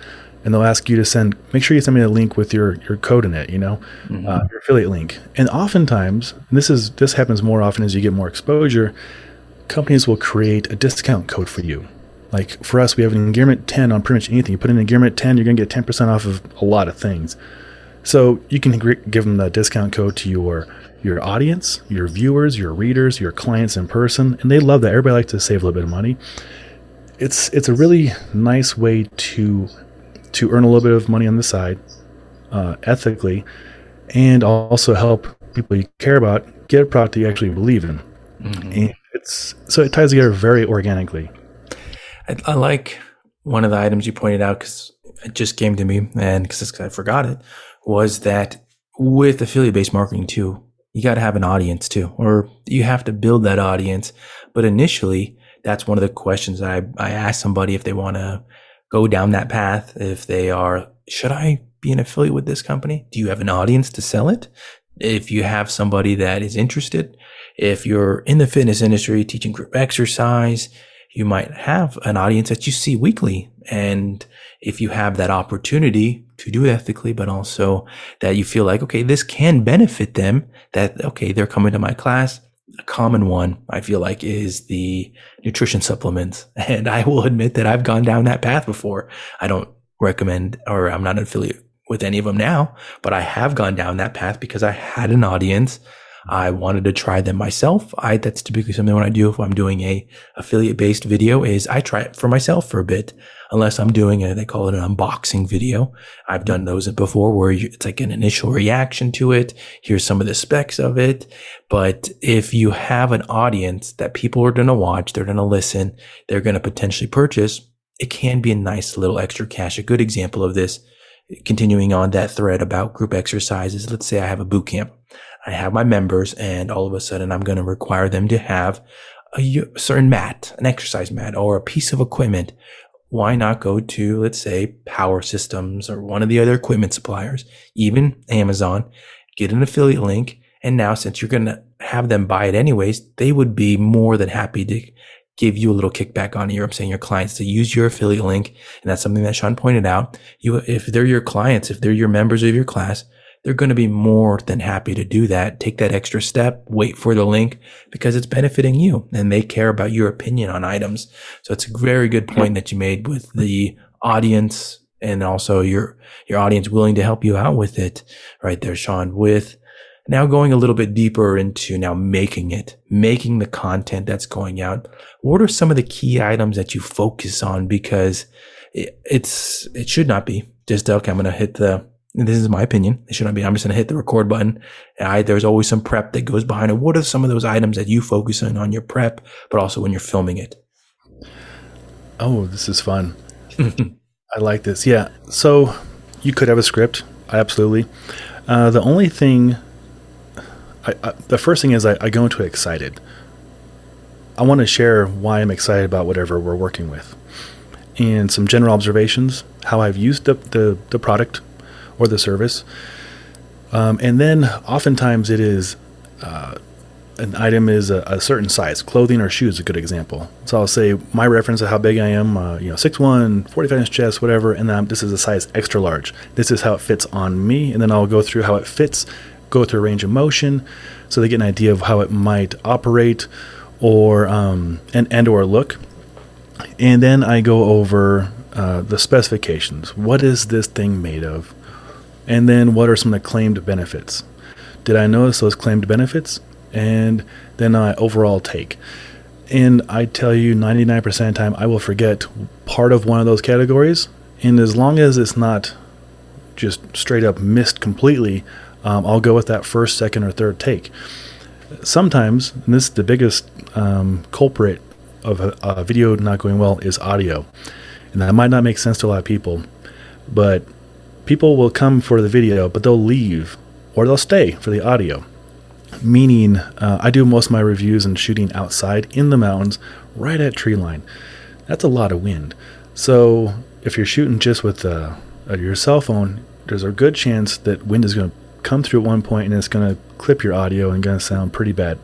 and 0.45 0.53
they'll 0.53 0.63
ask 0.63 0.89
you 0.89 0.97
to 0.97 1.05
send 1.05 1.37
make 1.53 1.63
sure 1.63 1.75
you 1.75 1.81
send 1.81 1.95
me 1.95 2.03
a 2.03 2.09
link 2.09 2.37
with 2.37 2.53
your 2.53 2.75
your 2.83 2.97
code 2.99 3.25
in 3.25 3.35
it 3.35 3.51
you 3.51 3.59
know 3.59 3.81
mm-hmm. 4.05 4.27
uh, 4.27 4.41
your 4.51 4.59
affiliate 4.61 4.91
link 4.91 5.19
and 5.37 5.49
oftentimes 5.49 6.33
and 6.33 6.57
this 6.57 6.71
is 6.71 6.91
this 6.93 7.15
happens 7.15 7.43
more 7.43 7.63
often 7.63 7.85
as 7.85 7.95
you 7.95 8.01
get 8.01 8.13
more 8.13 8.29
exposure 8.29 8.95
companies 9.69 10.07
will 10.07 10.17
create 10.17 10.71
a 10.71 10.77
discount 10.77 11.27
code 11.27 11.49
for 11.49 11.63
you 11.63 11.89
like 12.35 12.65
for 12.65 12.81
us, 12.81 12.97
we 12.97 13.05
have 13.05 13.13
an 13.13 13.33
Engearment 13.33 13.63
10 13.69 13.93
on 13.93 14.03
pretty 14.03 14.17
much 14.17 14.29
anything. 14.29 14.51
You 14.51 14.59
put 14.59 14.69
in 14.69 14.85
Engearment 14.85 15.15
10, 15.15 15.37
you're 15.37 15.45
going 15.45 15.57
to 15.57 15.65
get 15.65 15.87
10% 15.87 16.09
off 16.09 16.25
of 16.25 16.43
a 16.61 16.65
lot 16.65 16.89
of 16.89 16.99
things. 16.99 17.37
So 18.03 18.41
you 18.49 18.59
can 18.59 18.77
give 19.09 19.25
them 19.25 19.37
the 19.37 19.49
discount 19.51 19.93
code 19.93 20.17
to 20.17 20.29
your 20.29 20.67
your 21.01 21.23
audience, 21.23 21.81
your 21.89 22.09
viewers, 22.09 22.59
your 22.59 22.73
readers, 22.75 23.21
your 23.21 23.31
clients 23.31 23.77
in 23.77 23.87
person, 23.87 24.37
and 24.41 24.51
they 24.51 24.59
love 24.59 24.81
that. 24.81 24.89
Everybody 24.89 25.13
likes 25.13 25.31
to 25.31 25.39
save 25.39 25.63
a 25.63 25.67
little 25.67 25.75
bit 25.75 25.85
of 25.85 25.91
money. 25.91 26.17
It's 27.21 27.51
it's 27.51 27.69
a 27.69 27.75
really 27.75 28.11
nice 28.33 28.77
way 28.77 29.05
to 29.05 29.69
to 30.35 30.51
earn 30.51 30.65
a 30.65 30.67
little 30.67 30.83
bit 30.83 30.93
of 30.93 31.09
money 31.09 31.27
on 31.27 31.37
the 31.37 31.43
side, 31.43 31.79
uh, 32.51 32.77
ethically, 32.85 33.45
and 34.15 34.45
also 34.45 34.95
help 34.95 35.27
people 35.55 35.77
you 35.77 35.87
care 35.99 36.17
about 36.17 36.69
get 36.69 36.83
a 36.83 36.87
product 36.87 37.17
you 37.17 37.29
actually 37.29 37.51
believe 37.51 37.85
in. 37.85 37.99
Mm-hmm. 38.41 38.73
And 38.73 38.95
it's 39.15 39.55
so 39.69 39.83
it 39.83 39.93
ties 39.93 40.11
together 40.11 40.31
very 40.31 40.65
organically. 40.65 41.31
I, 42.29 42.37
I 42.47 42.55
like 42.55 42.99
one 43.43 43.65
of 43.65 43.71
the 43.71 43.79
items 43.79 44.07
you 44.07 44.13
pointed 44.13 44.41
out 44.41 44.61
because 44.61 44.93
it 45.25 45.35
just 45.35 45.57
came 45.57 45.77
to 45.77 45.85
me 45.85 46.09
and 46.17 46.45
because 46.45 46.81
I 46.81 46.89
forgot 46.89 47.27
it 47.27 47.39
was 47.87 48.21
that 48.21 48.65
with 48.99 49.41
affiliate 49.43 49.75
based 49.75 49.93
marketing 49.93 50.27
too, 50.27 50.63
you 50.93 51.03
got 51.03 51.15
to 51.15 51.21
have 51.21 51.37
an 51.37 51.45
audience 51.45 51.89
too, 51.89 52.13
or 52.17 52.49
you 52.67 52.83
have 52.85 53.05
to 53.05 53.13
build 53.13 53.45
that 53.45 53.59
audience. 53.59 54.13
But 54.53 54.65
initially, 54.65 55.37
that's 55.63 55.87
one 55.87 55.99
of 55.99 56.03
the 56.03 56.09
questions 56.09 56.63
I, 56.63 56.83
I 56.99 57.11
ask 57.11 57.41
somebody 57.41 57.75
if 57.75 57.85
they 57.85 57.93
want 57.93 58.17
to 58.17 58.43
go 58.91 59.07
down 59.09 59.31
that 59.31 59.49
path. 59.49 59.97
If 59.97 60.27
they 60.27 60.51
are, 60.51 60.89
should 61.09 61.33
I 61.33 61.63
be 61.81 61.93
an 61.93 62.01
affiliate 62.01 62.35
with 62.35 62.47
this 62.47 62.63
company? 62.63 63.07
Do 63.11 63.19
you 63.19 63.29
have 63.29 63.41
an 63.41 63.49
audience 63.49 63.91
to 63.91 64.03
sell 64.03 64.29
it? 64.29 64.49
If 65.01 65.31
you 65.31 65.43
have 65.43 65.71
somebody 65.71 66.15
that 66.17 66.43
is 66.43 66.57
interested, 66.57 67.17
if 67.57 67.85
you're 67.87 68.21
in 68.21 68.39
the 68.39 68.47
fitness 68.47 68.83
industry 68.83 69.25
teaching 69.25 69.53
group 69.53 69.75
exercise, 69.75 70.69
you 71.15 71.25
might 71.25 71.53
have 71.53 71.99
an 72.05 72.17
audience 72.17 72.49
that 72.49 72.67
you 72.67 72.73
see 72.73 72.97
weekly. 72.97 73.51
And 73.71 74.25
if 74.61 74.81
you 74.81 74.89
have 74.91 75.17
that 75.17 75.31
opportunity 75.31 76.27
to 76.39 76.51
do 76.51 76.65
it 76.65 76.71
ethically, 76.71 77.13
but 77.13 77.29
also 77.29 77.87
that 78.21 78.37
you 78.37 78.45
feel 78.45 78.65
like, 78.65 78.83
okay, 78.83 79.03
this 79.03 79.23
can 79.23 79.63
benefit 79.63 80.15
them, 80.15 80.49
that, 80.73 81.05
okay, 81.05 81.33
they're 81.33 81.47
coming 81.47 81.73
to 81.73 81.79
my 81.79 81.95
class. 81.95 82.41
A 82.79 82.83
common 82.83 83.29
one 83.29 83.59
I 83.71 83.81
feel 83.81 84.01
like 84.01 84.25
is 84.25 84.67
the 84.67 85.13
nutrition 85.45 85.81
supplements. 85.81 86.47
And 86.57 86.89
I 86.89 87.05
will 87.05 87.25
admit 87.25 87.55
that 87.55 87.67
I've 87.67 87.85
gone 87.85 88.03
down 88.03 88.25
that 88.25 88.43
path 88.43 88.67
before. 88.67 89.09
I 89.41 89.47
don't 89.47 89.69
recommend 90.01 90.61
or 90.67 90.91
I'm 90.91 91.03
not 91.03 91.17
an 91.17 91.23
affiliate 91.23 91.65
with 91.89 92.03
any 92.03 92.19
of 92.19 92.25
them 92.25 92.37
now, 92.37 92.75
but 93.03 93.13
I 93.13 93.21
have 93.21 93.55
gone 93.55 93.75
down 93.75 93.99
that 93.99 94.15
path 94.15 94.41
because 94.41 94.63
I 94.63 94.71
had 94.71 95.11
an 95.11 95.23
audience 95.23 95.81
I 96.29 96.51
wanted 96.51 96.85
to 96.85 96.93
try 96.93 97.21
them 97.21 97.37
myself. 97.37 97.93
I, 97.99 98.17
that's 98.17 98.43
typically 98.43 98.73
something 98.73 98.95
when 98.95 99.05
I 99.05 99.11
do 99.11 99.29
if 99.29 99.39
I'm 99.39 99.55
doing 99.55 99.83
a 99.83 100.07
affiliate 100.37 100.77
based 100.77 101.05
video 101.05 101.45
is 101.45 101.67
I 101.67 101.81
try 101.81 102.01
it 102.01 102.17
for 102.17 102.29
myself 102.29 102.69
for 102.69 102.81
a 102.81 102.85
bit, 102.85 103.13
unless 103.55 103.79
I'm 103.79 103.93
doing 103.93 104.23
a, 104.23 104.35
they 104.35 104.45
call 104.45 104.69
it 104.69 104.75
an 104.75 104.97
unboxing 104.97 105.49
video. 105.49 105.93
I've 106.29 106.45
done 106.45 106.67
those 106.67 106.89
before 106.89 107.35
where 107.35 107.53
it's 107.53 107.85
like 107.85 108.01
an 108.01 108.11
initial 108.11 108.53
reaction 108.53 109.13
to 109.13 109.33
it. 109.33 109.55
Here's 109.83 110.05
some 110.05 110.21
of 110.21 110.27
the 110.27 110.35
specs 110.35 110.79
of 110.79 110.99
it. 110.99 111.33
But 111.71 112.11
if 112.21 112.53
you 112.53 112.73
have 112.73 113.13
an 113.13 113.23
audience 113.23 113.93
that 113.95 114.13
people 114.13 114.45
are 114.45 114.53
going 114.53 114.69
to 114.69 114.75
watch, 114.75 115.13
they're 115.13 115.25
going 115.25 115.39
to 115.39 115.43
listen, 115.43 115.97
they're 116.29 116.43
going 116.43 116.55
to 116.55 116.61
potentially 116.61 117.09
purchase, 117.09 117.63
it 117.99 118.11
can 118.11 118.43
be 118.43 118.53
a 118.53 118.57
nice 118.57 118.99
little 118.99 119.19
extra 119.19 119.47
cash. 119.47 119.79
A 119.79 119.83
good 119.83 120.01
example 120.01 120.45
of 120.45 120.55
this, 120.55 120.81
continuing 121.47 121.95
on 121.95 122.11
that 122.11 122.31
thread 122.31 122.61
about 122.61 122.93
group 122.93 123.15
exercises. 123.15 123.91
Let's 123.91 124.07
say 124.07 124.21
I 124.21 124.27
have 124.27 124.41
a 124.41 124.45
boot 124.45 124.67
camp 124.67 124.93
I 125.47 125.51
have 125.51 125.73
my 125.73 125.85
members 125.85 126.33
and 126.35 126.71
all 126.71 126.87
of 126.87 126.95
a 126.95 127.01
sudden 127.01 127.31
I'm 127.31 127.41
going 127.41 127.57
to 127.57 127.63
require 127.63 128.09
them 128.09 128.29
to 128.29 128.39
have 128.39 128.81
a 129.37 129.65
certain 129.77 130.09
mat, 130.09 130.55
an 130.59 130.67
exercise 130.67 131.11
mat 131.11 131.37
or 131.37 131.57
a 131.57 131.61
piece 131.61 131.93
of 131.93 132.01
equipment. 132.01 132.53
Why 133.15 133.37
not 133.37 133.61
go 133.61 133.79
to, 133.79 134.21
let's 134.23 134.41
say, 134.41 134.75
Power 134.87 135.23
Systems 135.23 135.89
or 135.89 136.03
one 136.03 136.25
of 136.25 136.29
the 136.29 136.41
other 136.41 136.53
equipment 136.53 136.93
suppliers, 136.93 137.45
even 137.77 138.25
Amazon, 138.29 138.91
get 139.37 139.53
an 139.53 139.63
affiliate 139.63 140.03
link. 140.03 140.41
And 140.65 140.77
now, 140.77 140.95
since 140.95 141.23
you're 141.23 141.29
going 141.29 141.45
to 141.45 141.63
have 141.79 142.09
them 142.09 142.27
buy 142.27 142.47
it 142.47 142.57
anyways, 142.57 143.09
they 143.15 143.31
would 143.31 143.55
be 143.55 143.77
more 143.77 144.17
than 144.17 144.31
happy 144.31 144.65
to 144.65 144.81
give 145.37 145.57
you 145.57 145.71
a 145.71 145.77
little 145.79 145.93
kickback 145.93 146.35
on 146.35 146.51
your, 146.51 146.65
I'm 146.65 146.73
saying 146.73 146.91
your 146.91 146.99
clients 146.99 147.35
to 147.35 147.45
use 147.45 147.77
your 147.77 147.87
affiliate 147.87 148.25
link. 148.25 148.49
And 148.83 148.91
that's 148.91 149.03
something 149.03 149.23
that 149.23 149.37
Sean 149.37 149.55
pointed 149.55 149.87
out. 149.87 150.19
You, 150.41 150.57
if 150.67 150.87
they're 150.87 151.07
your 151.07 151.21
clients, 151.21 151.71
if 151.71 151.81
they're 151.81 151.93
your 151.93 152.09
members 152.09 152.43
of 152.43 152.53
your 152.53 152.65
class, 152.65 153.05
they're 153.45 153.55
going 153.55 153.69
to 153.69 153.75
be 153.75 153.87
more 153.87 154.39
than 154.47 154.61
happy 154.61 154.95
to 154.95 155.05
do 155.05 155.27
that. 155.27 155.61
Take 155.61 155.79
that 155.79 155.93
extra 155.93 156.21
step, 156.21 156.65
wait 156.67 156.97
for 156.97 157.15
the 157.15 157.27
link 157.27 157.59
because 157.91 158.17
it's 158.17 158.27
benefiting 158.27 158.75
you 158.75 159.07
and 159.13 159.31
they 159.31 159.43
care 159.43 159.69
about 159.69 159.93
your 159.93 160.09
opinion 160.09 160.51
on 160.51 160.65
items. 160.65 161.13
So 161.43 161.53
it's 161.53 161.69
a 161.69 161.79
very 161.79 162.09
good 162.09 162.27
point 162.27 162.55
that 162.55 162.73
you 162.73 162.79
made 162.79 163.07
with 163.07 163.31
the 163.33 163.77
audience 164.03 164.81
and 165.03 165.23
also 165.23 165.61
your, 165.61 165.99
your 166.27 166.39
audience 166.39 166.71
willing 166.71 166.95
to 166.95 167.03
help 167.03 167.23
you 167.23 167.37
out 167.37 167.57
with 167.57 167.79
it 167.79 168.03
right 168.43 168.61
there, 168.61 168.75
Sean, 168.75 169.15
with 169.15 169.59
now 170.09 170.25
going 170.25 170.53
a 170.53 170.57
little 170.57 170.75
bit 170.75 170.95
deeper 170.95 171.37
into 171.37 171.77
now 171.77 171.93
making 171.93 172.51
it, 172.51 172.77
making 172.89 173.39
the 173.39 173.47
content 173.47 174.07
that's 174.07 174.27
going 174.27 174.63
out. 174.63 174.89
What 175.21 175.43
are 175.43 175.49
some 175.49 175.71
of 175.71 175.77
the 175.77 175.83
key 175.83 176.21
items 176.21 176.57
that 176.57 176.75
you 176.75 176.81
focus 176.81 177.43
on? 177.43 177.67
Because 177.67 178.25
it's, 178.73 179.67
it 179.75 179.89
should 179.89 180.09
not 180.09 180.25
be 180.25 180.51
just, 180.67 180.89
okay, 180.89 181.11
I'm 181.11 181.19
going 181.19 181.27
to 181.27 181.31
hit 181.31 181.55
the, 181.55 181.87
this 182.15 182.37
is 182.37 182.49
my 182.49 182.63
opinion. 182.63 183.05
It 183.09 183.15
should 183.15 183.25
not 183.25 183.35
be. 183.35 183.45
I'm 183.45 183.55
just 183.55 183.65
going 183.65 183.73
to 183.73 183.77
hit 183.77 183.89
the 183.89 183.97
record 183.97 184.29
button. 184.29 184.61
I, 185.01 185.23
there's 185.23 185.45
always 185.45 185.67
some 185.67 185.83
prep 185.83 186.13
that 186.13 186.23
goes 186.23 186.45
behind 186.45 186.71
it. 186.71 186.79
What 186.79 186.97
are 186.97 187.03
some 187.03 187.25
of 187.25 187.31
those 187.31 187.45
items 187.45 187.77
that 187.77 187.89
you 187.89 188.01
focus 188.01 188.43
on 188.43 188.57
on 188.57 188.71
your 188.71 188.83
prep, 188.83 189.21
but 189.51 189.61
also 189.61 189.81
when 189.81 189.91
you're 189.91 190.01
filming 190.01 190.37
it? 190.37 190.55
Oh, 192.21 192.47
this 192.47 192.69
is 192.69 192.81
fun. 192.81 193.17
I 193.59 194.39
like 194.39 194.63
this. 194.63 194.87
Yeah. 194.87 195.09
So 195.29 195.75
you 196.23 196.33
could 196.33 196.49
have 196.49 196.59
a 196.59 196.63
script. 196.63 197.03
Absolutely. 197.33 197.87
Uh, 198.47 198.71
the 198.71 198.81
only 198.81 199.09
thing, 199.09 199.57
I, 200.87 200.95
I, 201.03 201.13
the 201.29 201.39
first 201.39 201.63
thing 201.63 201.73
is 201.73 201.85
I, 201.85 201.97
I, 202.01 202.11
go 202.11 202.25
into 202.25 202.43
it 202.43 202.47
excited. 202.47 203.01
I 204.37 204.43
want 204.43 204.61
to 204.61 204.67
share 204.67 205.07
why 205.07 205.41
I'm 205.41 205.51
excited 205.51 205.85
about 205.85 206.07
whatever 206.07 206.39
we're 206.39 206.57
working 206.57 206.91
with 206.91 207.17
and 207.99 208.31
some 208.31 208.47
general 208.47 208.75
observations, 208.75 209.45
how 209.65 209.81
I've 209.81 209.97
used 209.97 210.25
the, 210.25 210.35
the, 210.35 210.77
the 210.91 210.99
product 210.99 211.41
or 211.99 212.09
the 212.09 212.19
service. 212.19 212.65
Um, 213.73 213.99
and 214.03 214.21
then 214.21 214.45
oftentimes 214.45 215.31
it 215.31 215.41
is 215.41 215.77
uh, 216.23 216.57
an 217.19 217.35
item 217.37 217.69
is 217.69 217.91
a, 217.91 218.01
a, 218.07 218.21
certain 218.21 218.49
size. 218.49 218.83
Clothing 218.83 219.21
or 219.21 219.29
shoes 219.29 219.55
is 219.55 219.61
a 219.61 219.63
good 219.63 219.77
example. 219.77 220.29
So 220.45 220.59
I'll 220.59 220.67
say 220.67 220.99
my 221.13 221.27
reference 221.27 221.61
of 221.61 221.69
how 221.69 221.79
big 221.79 221.99
I 221.99 222.09
am, 222.09 222.37
uh, 222.37 222.59
you 222.59 222.71
know, 222.71 222.75
6'1", 222.75 223.49
45 223.51 223.79
inch 223.79 223.91
chest, 223.91 224.23
whatever, 224.23 224.53
and 224.53 224.69
then 224.69 224.87
this 224.87 225.03
is 225.03 225.13
a 225.13 225.19
size 225.19 225.49
extra 225.55 225.81
large. 225.81 226.15
This 226.35 226.51
is 226.51 226.63
how 226.63 226.75
it 226.75 226.81
fits 226.81 227.07
on 227.07 227.47
me, 227.47 227.73
and 227.73 227.81
then 227.81 227.91
I'll 227.91 228.07
go 228.07 228.23
through 228.23 228.43
how 228.43 228.57
it 228.57 228.67
fits, 228.67 229.07
go 229.51 229.65
through 229.65 229.81
a 229.81 229.83
range 229.83 230.05
of 230.05 230.11
motion, 230.11 230.67
so 231.09 231.21
they 231.21 231.29
get 231.29 231.37
an 231.37 231.43
idea 231.43 231.73
of 231.73 231.83
how 231.83 232.01
it 232.01 232.11
might 232.11 232.55
operate, 232.65 233.29
or 233.81 234.27
um, 234.27 234.81
and 234.93 235.07
and 235.13 235.29
or 235.29 235.45
look. 235.45 235.77
And 236.79 237.03
then 237.03 237.23
I 237.23 237.41
go 237.41 237.65
over 237.65 238.33
uh, 238.55 238.83
the 238.83 238.99
specifications. 238.99 239.97
What 239.97 240.23
is 240.23 240.47
this 240.47 240.67
thing 240.67 241.03
made 241.03 241.25
of? 241.25 241.55
And 242.27 242.49
then 242.49 242.75
what 242.75 242.89
are 242.89 242.97
some 242.97 243.13
of 243.13 243.23
the 243.23 243.29
claimed 243.29 243.65
benefits? 243.65 244.25
Did 244.85 244.97
I 244.97 245.07
notice 245.07 245.41
those 245.41 245.55
claimed 245.55 245.89
benefits? 245.89 246.41
And 246.73 247.25
then 247.57 247.75
I 247.75 247.95
overall 247.95 248.41
take. 248.41 248.79
And 249.51 249.83
I 249.89 250.07
tell 250.07 250.35
you, 250.35 250.55
99% 250.55 251.07
of 251.07 251.35
the 251.35 251.39
time, 251.39 251.55
I 251.57 251.67
will 251.67 251.79
forget 251.79 252.27
part 252.67 252.93
of 252.93 253.05
one 253.05 253.21
of 253.21 253.27
those 253.27 253.43
categories. 253.43 254.09
And 254.43 254.59
as 254.59 254.75
long 254.75 254.99
as 254.99 255.19
it's 255.19 255.37
not 255.37 255.75
just 256.57 256.97
straight 256.97 257.25
up 257.25 257.39
missed 257.39 257.81
completely, 257.81 258.45
um, 258.85 259.07
I'll 259.07 259.21
go 259.21 259.35
with 259.35 259.47
that 259.47 259.65
first, 259.65 259.97
second, 259.97 260.25
or 260.25 260.33
third 260.33 260.59
take. 260.59 260.91
Sometimes, 261.83 262.53
and 262.53 262.75
this 262.75 262.85
is 262.85 262.91
the 262.91 263.05
biggest 263.05 263.51
um, 263.77 264.25
culprit 264.31 264.81
of 265.23 265.41
a, 265.41 265.57
a 265.63 265.85
video 265.85 266.15
not 266.17 266.39
going 266.39 266.59
well, 266.59 266.79
is 266.81 266.99
audio. 266.99 267.47
And 268.13 268.23
that 268.23 268.35
might 268.35 268.51
not 268.51 268.63
make 268.63 268.79
sense 268.79 268.99
to 268.99 269.07
a 269.07 269.09
lot 269.09 269.19
of 269.19 269.25
people, 269.25 269.63
but 270.33 270.65
people 271.27 271.57
will 271.57 271.71
come 271.71 272.01
for 272.01 272.21
the 272.21 272.29
video, 272.29 272.69
but 272.69 272.83
they'll 272.83 273.03
leave 273.03 273.57
or 273.95 274.07
they'll 274.07 274.17
stay 274.17 274.53
for 274.53 274.71
the 274.71 274.85
audio. 274.85 275.25
Meaning, 276.03 276.57
uh, 276.57 276.99
I 277.01 277.11
do 277.11 277.25
most 277.25 277.47
of 277.47 277.53
my 277.53 277.61
reviews 277.61 278.05
and 278.05 278.19
shooting 278.19 278.53
outside 278.53 279.07
in 279.17 279.31
the 279.31 279.37
mountains, 279.37 279.79
right 280.17 280.41
at 280.41 280.57
tree 280.57 280.77
line. 280.77 281.03
That's 281.67 281.85
a 281.85 281.89
lot 281.89 282.13
of 282.13 282.23
wind. 282.23 282.55
So 282.95 283.55
if 283.83 283.97
you're 283.97 284.07
shooting 284.07 284.39
just 284.39 284.65
with 284.65 284.85
uh, 284.85 285.15
your 285.49 285.75
cell 285.75 286.01
phone, 286.01 286.45
there's 286.67 286.83
a 286.83 286.91
good 286.91 287.15
chance 287.15 287.57
that 287.59 287.87
wind 287.87 288.05
is 288.05 288.15
going 288.15 288.31
to 288.31 288.37
come 288.63 288.83
through 288.83 289.01
at 289.01 289.07
one 289.07 289.23
point 289.23 289.47
and 289.47 289.55
it's 289.55 289.69
going 289.69 289.95
to 289.95 290.01
clip 290.19 290.43
your 290.43 290.55
audio 290.55 290.91
and 290.91 291.03
going 291.03 291.19
to 291.19 291.25
sound 291.25 291.53
pretty 291.53 291.73
bad. 291.73 291.99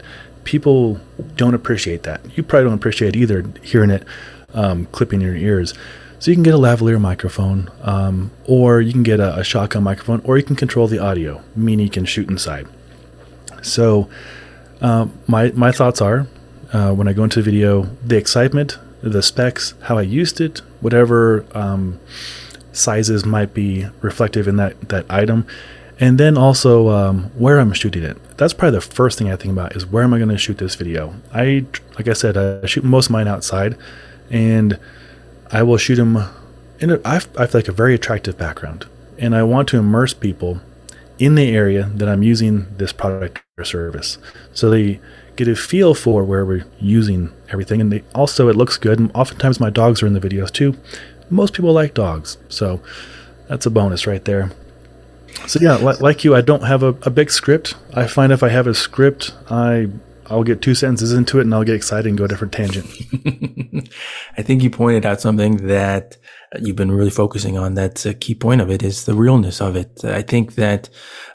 People 0.45 1.01
don't 1.37 1.55
appreciate 1.55 2.03
that. 2.05 2.21
You 2.37 2.43
probably 2.43 2.65
don't 2.65 2.79
appreciate 2.79 3.17
either 3.17 3.45
hearing 3.63 3.91
it 3.91 4.05
um, 4.55 4.87
clipping 4.87 5.21
your 5.21 5.35
ears. 5.35 5.75
So 6.21 6.31
you 6.31 6.37
can 6.37 6.43
get 6.43 6.53
a 6.53 6.59
lavalier 6.59 7.01
microphone, 7.01 7.71
um, 7.81 8.31
or 8.45 8.83
you 8.83 8.93
can 8.93 9.03
get 9.03 9.21
a, 9.21 9.39
a, 9.39 9.43
shotgun 9.43 9.83
microphone, 9.83 10.21
or 10.23 10.37
you 10.37 10.45
can 10.45 10.55
control 10.55 10.87
the 10.87 10.99
audio, 10.99 11.43
meaning 11.57 11.87
you 11.87 11.91
can 11.91 12.05
shoot 12.05 12.29
inside. 12.29 12.69
So 13.63 14.11
uh, 14.83 15.09
my 15.27 15.51
my 15.53 15.73
thoughts 15.73 16.03
are, 16.03 16.27
uh, 16.75 16.93
when 16.93 17.09
I 17.09 17.15
go 17.15 17.25
into 17.25 17.41
the 17.41 17.51
video, 17.51 17.85
the 18.05 18.19
excitement, 18.19 18.79
the 19.03 19.23
specs, 19.23 19.73
how 19.85 19.97
I 19.97 20.03
used 20.03 20.43
it, 20.43 20.61
whatever 20.83 21.47
um, 21.55 21.99
sizes 22.71 23.25
might 23.25 23.55
be 23.55 23.87
reflective 24.03 24.47
in 24.47 24.57
that 24.57 24.91
that 24.91 25.07
item, 25.09 25.47
and 25.99 26.21
then 26.21 26.37
also 26.37 26.91
um, 26.91 27.31
where 27.35 27.59
I'm 27.59 27.73
shooting 27.73 28.03
it. 28.03 28.19
That's 28.37 28.53
probably 28.53 28.79
the 28.79 28.83
first 28.83 29.17
thing 29.17 29.33
I 29.33 29.37
think 29.37 29.53
about 29.53 29.75
is 29.75 29.87
where 29.87 30.05
am 30.05 30.13
I 30.13 30.19
going 30.19 30.29
to 30.29 30.37
shoot 30.37 30.59
this 30.59 30.75
video. 30.75 31.15
I 31.33 31.65
like 31.95 32.09
I 32.09 32.13
said, 32.13 32.37
I 32.37 32.67
shoot 32.67 32.85
most 32.85 33.07
of 33.07 33.13
mine 33.13 33.27
outside, 33.27 33.75
and 34.29 34.79
I 35.53 35.63
will 35.63 35.77
shoot 35.77 35.97
them 35.97 36.17
in 36.79 36.91
a, 36.91 37.01
I 37.05 37.19
feel 37.19 37.49
like 37.55 37.69
a 37.69 37.73
very 37.73 37.95
attractive 37.95 38.39
background, 38.39 38.87
and 39.19 39.35
I 39.35 39.43
want 39.43 39.69
to 39.69 39.79
immerse 39.79 40.15
people 40.15 40.61
in 41.19 41.35
the 41.35 41.55
area 41.55 41.91
that 41.95 42.09
I'm 42.09 42.23
using 42.23 42.67
this 42.77 42.93
product 42.93 43.43
or 43.59 43.65
service, 43.65 44.19
so 44.55 44.71
they 44.71 45.01
get 45.37 45.49
a 45.49 45.57
feel 45.57 45.95
for 45.95 46.25
where 46.25 46.45
we're 46.45 46.67
using 46.79 47.33
everything, 47.51 47.81
and 47.81 47.93
they 47.93 48.03
also 48.15 48.49
it 48.49 48.57
looks 48.57 48.79
good. 48.79 48.99
And 48.99 49.11
oftentimes 49.15 49.61
my 49.61 49.71
dogs 49.71 50.03
are 50.03 50.07
in 50.07 50.15
the 50.15 50.21
videos 50.21 50.51
too. 50.51 50.79
Most 51.29 51.55
people 51.55 51.73
like 51.73 51.95
dogs, 51.95 52.39
so 52.49 52.81
that's 53.49 53.67
a 53.67 53.71
bonus 53.71 54.07
right 54.07 54.25
there. 54.25 54.51
So 55.47 55.61
yeah, 55.61 55.77
like 55.77 56.25
you, 56.25 56.35
I 56.35 56.41
don't 56.41 56.65
have 56.65 56.83
a, 56.83 56.89
a 57.03 57.11
big 57.11 57.31
script. 57.31 57.75
I 57.95 58.07
find 58.07 58.33
if 58.33 58.43
I 58.43 58.49
have 58.49 58.67
a 58.67 58.75
script, 58.75 59.33
I 59.51 59.89
I'll 60.31 60.45
get 60.45 60.63
two 60.63 60.77
sentences 60.77 61.13
into 61.13 61.39
it 61.39 61.43
and 61.43 61.53
I'll 61.53 61.65
get 61.65 61.75
excited 61.75 62.07
and 62.09 62.17
go 62.17 62.25
a 62.25 62.29
different 62.29 62.53
tangent. 62.53 62.87
I 64.39 64.43
think 64.43 64.63
you 64.63 64.71
pointed 64.71 65.05
out 65.05 65.21
something 65.21 65.57
that 65.67 66.17
you've 66.61 66.77
been 66.77 66.93
really 66.93 67.11
focusing 67.11 67.59
on. 67.59 67.75
That's 67.75 68.07
a 68.07 68.15
key 68.15 68.37
point 68.37 68.61
of 68.61 68.71
it 68.71 68.83
is 68.83 69.05
the 69.05 69.15
realness 69.15 69.61
of 69.61 69.75
it. 69.75 70.05
I 70.05 70.23
think 70.23 70.55
that, 70.55 70.89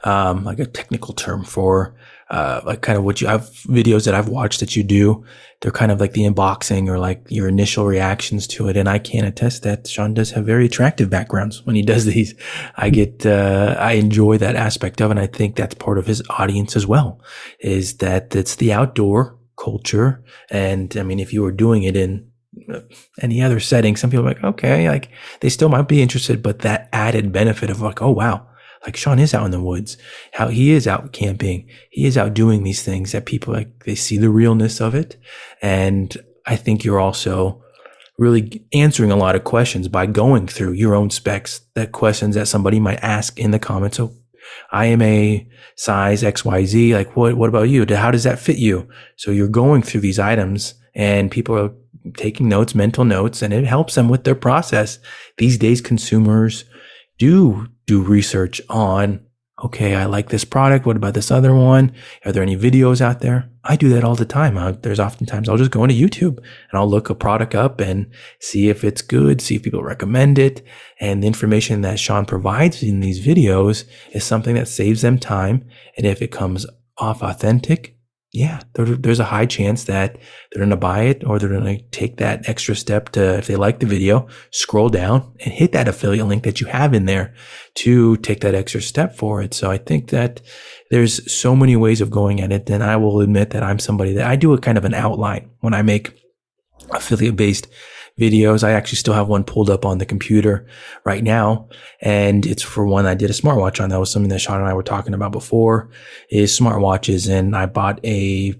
um, 0.06 0.46
like 0.46 0.60
a 0.60 0.66
technical 0.66 1.14
term 1.14 1.44
for 1.44 1.94
uh, 2.30 2.62
like 2.66 2.82
kind 2.82 2.98
of 2.98 3.04
what 3.04 3.22
you 3.22 3.28
have 3.28 3.42
videos 3.68 4.06
that 4.06 4.16
I've 4.16 4.30
watched 4.30 4.62
that 4.62 4.76
you 4.76 4.84
do. 4.84 5.26
They're 5.65 5.71
kind 5.71 5.91
of 5.91 5.99
like 5.99 6.13
the 6.13 6.21
unboxing 6.21 6.88
or 6.88 6.99
like 6.99 7.25
your 7.28 7.47
initial 7.47 7.88
reactions 7.88 8.45
to 8.49 8.67
it. 8.67 8.78
And 8.78 8.88
I 8.88 8.99
can 8.99 9.25
attest 9.25 9.63
that 9.63 9.88
Sean 9.88 10.13
does 10.13 10.30
have 10.30 10.45
very 10.45 10.67
attractive 10.67 11.10
backgrounds 11.10 11.65
when 11.65 11.75
he 11.75 11.82
does 11.82 12.06
these. 12.06 12.36
I 12.78 12.91
get, 12.91 13.25
uh, 13.25 13.75
I 13.80 13.93
enjoy 13.93 14.38
that 14.38 14.56
aspect 14.56 15.01
of 15.01 15.10
it. 15.10 15.13
And 15.13 15.19
I 15.19 15.25
think 15.25 15.56
that's 15.56 15.73
part 15.73 15.97
of 15.97 16.06
his 16.06 16.21
audience 16.30 16.75
as 16.75 16.86
well 16.86 17.19
is 17.60 17.97
that 17.97 18.36
it's 18.36 18.58
the 18.58 18.73
outdoor 18.73 19.39
culture. 19.58 20.23
And 20.51 20.95
I 20.97 21.01
mean, 21.01 21.19
if 21.19 21.34
you 21.34 21.41
were 21.41 21.51
doing 21.51 21.82
it 21.82 21.95
in 21.95 22.30
uh, 22.71 22.82
any 23.19 23.41
other 23.41 23.60
setting, 23.60 23.95
some 23.95 24.12
people 24.12 24.23
are 24.23 24.34
like, 24.36 24.43
okay, 24.43 24.88
like 24.88 25.10
they 25.39 25.49
still 25.49 25.69
might 25.69 25.88
be 25.88 26.04
interested, 26.04 26.43
but 26.43 26.60
that 26.60 26.89
added 26.93 27.32
benefit 27.32 27.71
of 27.71 27.82
like, 27.82 28.04
oh, 28.04 28.12
wow 28.12 28.45
like 28.86 28.95
Sean 28.95 29.19
is 29.19 29.34
out 29.34 29.45
in 29.45 29.52
the 29.52 29.62
woods, 29.62 29.98
how 30.34 30.50
he 30.50 30.71
is 30.71 30.88
out 30.88 31.12
camping. 31.12 31.67
He 31.89 32.06
is 32.06 32.17
out 32.17 32.34
doing 32.34 32.63
these 32.63 32.84
things 32.84 33.12
that 33.12 33.26
people 33.26 33.54
like, 33.54 33.84
they 33.84 33.95
see 33.95 34.17
the 34.17 34.30
realness 34.30 34.80
of 34.80 34.93
it. 34.93 35.17
And 35.62 36.15
I 36.45 36.56
think 36.56 36.84
you're 36.84 37.00
also 37.00 37.63
really 38.17 38.63
answering 38.74 39.12
a 39.12 39.15
lot 39.15 39.36
of 39.36 39.43
questions 39.43 39.88
by 39.88 40.06
going 40.06 40.48
through 40.48 40.74
your 40.74 40.95
own 40.95 41.10
specs, 41.10 41.62
that 41.74 41.91
questions 41.91 42.36
that 42.36 42.48
somebody 42.48 42.80
might 42.80 43.04
ask 43.04 43.39
in 43.39 43.52
the 43.52 43.60
comments. 43.60 43.98
So 43.98 44.13
I 44.71 44.86
am 44.86 45.02
a 45.02 45.48
size 45.76 46.24
XYZ. 46.24 46.93
Like, 46.93 47.15
what, 47.15 47.36
what 47.36 47.50
about 47.50 47.69
you? 47.69 47.86
How 47.89 48.12
does 48.12 48.24
that 48.24 48.39
fit 48.39 48.58
you? 48.58 48.88
So 49.15 49.32
you're 49.32 49.48
going 49.48 49.82
through 49.82 50.02
these 50.02 50.19
items 50.19 50.76
and 50.93 51.32
people 51.32 51.58
are 51.58 51.71
taking 52.17 52.48
notes, 52.48 52.76
mental 52.76 53.04
notes, 53.04 53.41
and 53.41 53.54
it 53.54 53.65
helps 53.65 53.95
them 53.95 54.10
with 54.10 54.24
their 54.24 54.36
process. 54.36 55.00
These 55.38 55.58
days, 55.58 55.82
consumers 55.82 56.65
do 57.17 57.67
do 57.86 58.02
research 58.02 58.62
on, 58.69 59.21
okay, 59.63 59.95
I 59.95 60.06
like 60.06 60.30
this 60.30 60.43
product. 60.43 60.86
What 60.86 60.98
about 60.98 61.13
this 61.13 61.32
other 61.32 61.56
one? 61.56 61.93
Are 62.26 62.32
there 62.32 62.43
any 62.43 62.58
videos 62.58 63.00
out 63.00 63.21
there? 63.21 63.50
I 63.63 63.76
do 63.76 63.89
that 63.89 64.04
all 64.04 64.15
the 64.15 64.26
time. 64.26 64.58
I, 64.58 64.71
there's 64.71 65.00
oftentimes 65.00 65.48
I'll 65.48 65.58
just 65.58 65.71
go 65.71 65.84
into 65.84 65.95
YouTube 65.95 66.38
and 66.38 66.74
I'll 66.74 66.89
look 66.89 67.10
a 67.10 67.15
product 67.15 67.56
up 67.56 67.80
and 67.80 68.12
see 68.39 68.69
if 68.69 68.84
it's 68.84 69.02
good, 69.02 69.41
see 69.41 69.56
if 69.56 69.63
people 69.63 69.84
recommend 69.84 70.38
it. 70.38 70.65
And 71.00 71.24
the 71.24 71.28
information 71.28 71.82
that 71.82 72.00
Sean 72.00 72.26
provides 72.26 72.84
in 72.84 73.00
these 73.00 73.26
videos 73.26 73.86
is 74.12 74.24
something 74.24 74.56
that 74.56 74.67
saves 74.67 75.02
them 75.02 75.17
time. 75.17 75.67
And 75.98 76.06
if 76.06 76.21
it 76.21 76.32
comes 76.32 76.65
off 76.98 77.24
authentic, 77.24 77.95
yeah, 78.36 78.60
there's 78.74 79.19
a 79.19 79.24
high 79.24 79.45
chance 79.45 79.86
that 79.86 80.17
they're 80.52 80.60
going 80.60 80.69
to 80.69 80.76
buy 80.76 81.04
it 81.04 81.24
or 81.24 81.39
they're 81.39 81.48
going 81.48 81.78
to 81.78 81.84
take 81.91 82.17
that 82.17 82.50
extra 82.50 82.76
step 82.76 83.10
to, 83.10 83.38
if 83.38 83.48
they 83.48 83.56
like 83.56 83.80
the 83.80 83.86
video, 83.86 84.28
scroll 84.52 84.89
down 84.89 85.34
and 85.39 85.54
hit 85.54 85.71
that 85.71 85.88
affiliate 85.88 86.28
link 86.28 86.43
that 86.43 86.60
you 86.60 86.67
have 86.67 86.93
in 86.93 87.06
there 87.06 87.34
to 87.76 88.17
take 88.17 88.41
that 88.41 88.54
extra 88.54 88.82
step 88.82 89.15
for 89.15 89.41
it. 89.41 89.54
So 89.54 89.71
I 89.71 89.78
think 89.78 90.10
that 90.10 90.41
there's 90.91 91.34
so 91.34 91.56
many 91.56 91.78
ways 91.78 92.02
of 92.02 92.12
going 92.12 92.41
at 92.41 92.52
it. 92.52 92.69
And 92.69 92.84
I 92.84 92.98
will 92.98 93.21
admit 93.21 93.52
that 93.52 93.63
I'm 93.63 93.80
somebody 93.80 94.13
that 94.13 94.28
I 94.28 94.36
do 94.36 94.54
a 94.54 94.60
kind 94.60 94.78
of 94.78 94.84
an 94.84 94.93
outline 94.93 95.50
when 95.62 95.74
I 95.74 95.82
make 95.82 96.21
affiliate 96.91 97.38
based 97.38 97.67
videos. 98.19 98.63
I 98.63 98.71
actually 98.71 98.97
still 98.97 99.13
have 99.13 99.28
one 99.28 99.43
pulled 99.43 99.69
up 99.69 99.86
on 99.86 99.97
the 99.97 100.06
computer 100.06 100.65
right 101.06 101.23
now. 101.23 101.67
And 102.01 102.45
it's 102.45 102.63
for 102.63 102.86
one 102.86 103.06
I 103.06 103.13
did 103.13 103.30
a 103.30 103.34
smartwatch 103.34 103.82
on. 103.84 103.89
That 103.89 103.99
was 103.99 104.12
something 104.12 104.30
that 104.30 104.39
Sean 104.39 104.60
and 104.60 104.67
I 104.67 104.73
were 104.73 104.84
talking 104.84 105.13
about 105.13 105.32
before 105.32 105.89
is 106.30 106.58
smartwatches. 106.58 107.30
And 107.30 107.56
I 107.56 107.65
bought 107.65 107.99
a, 108.06 108.54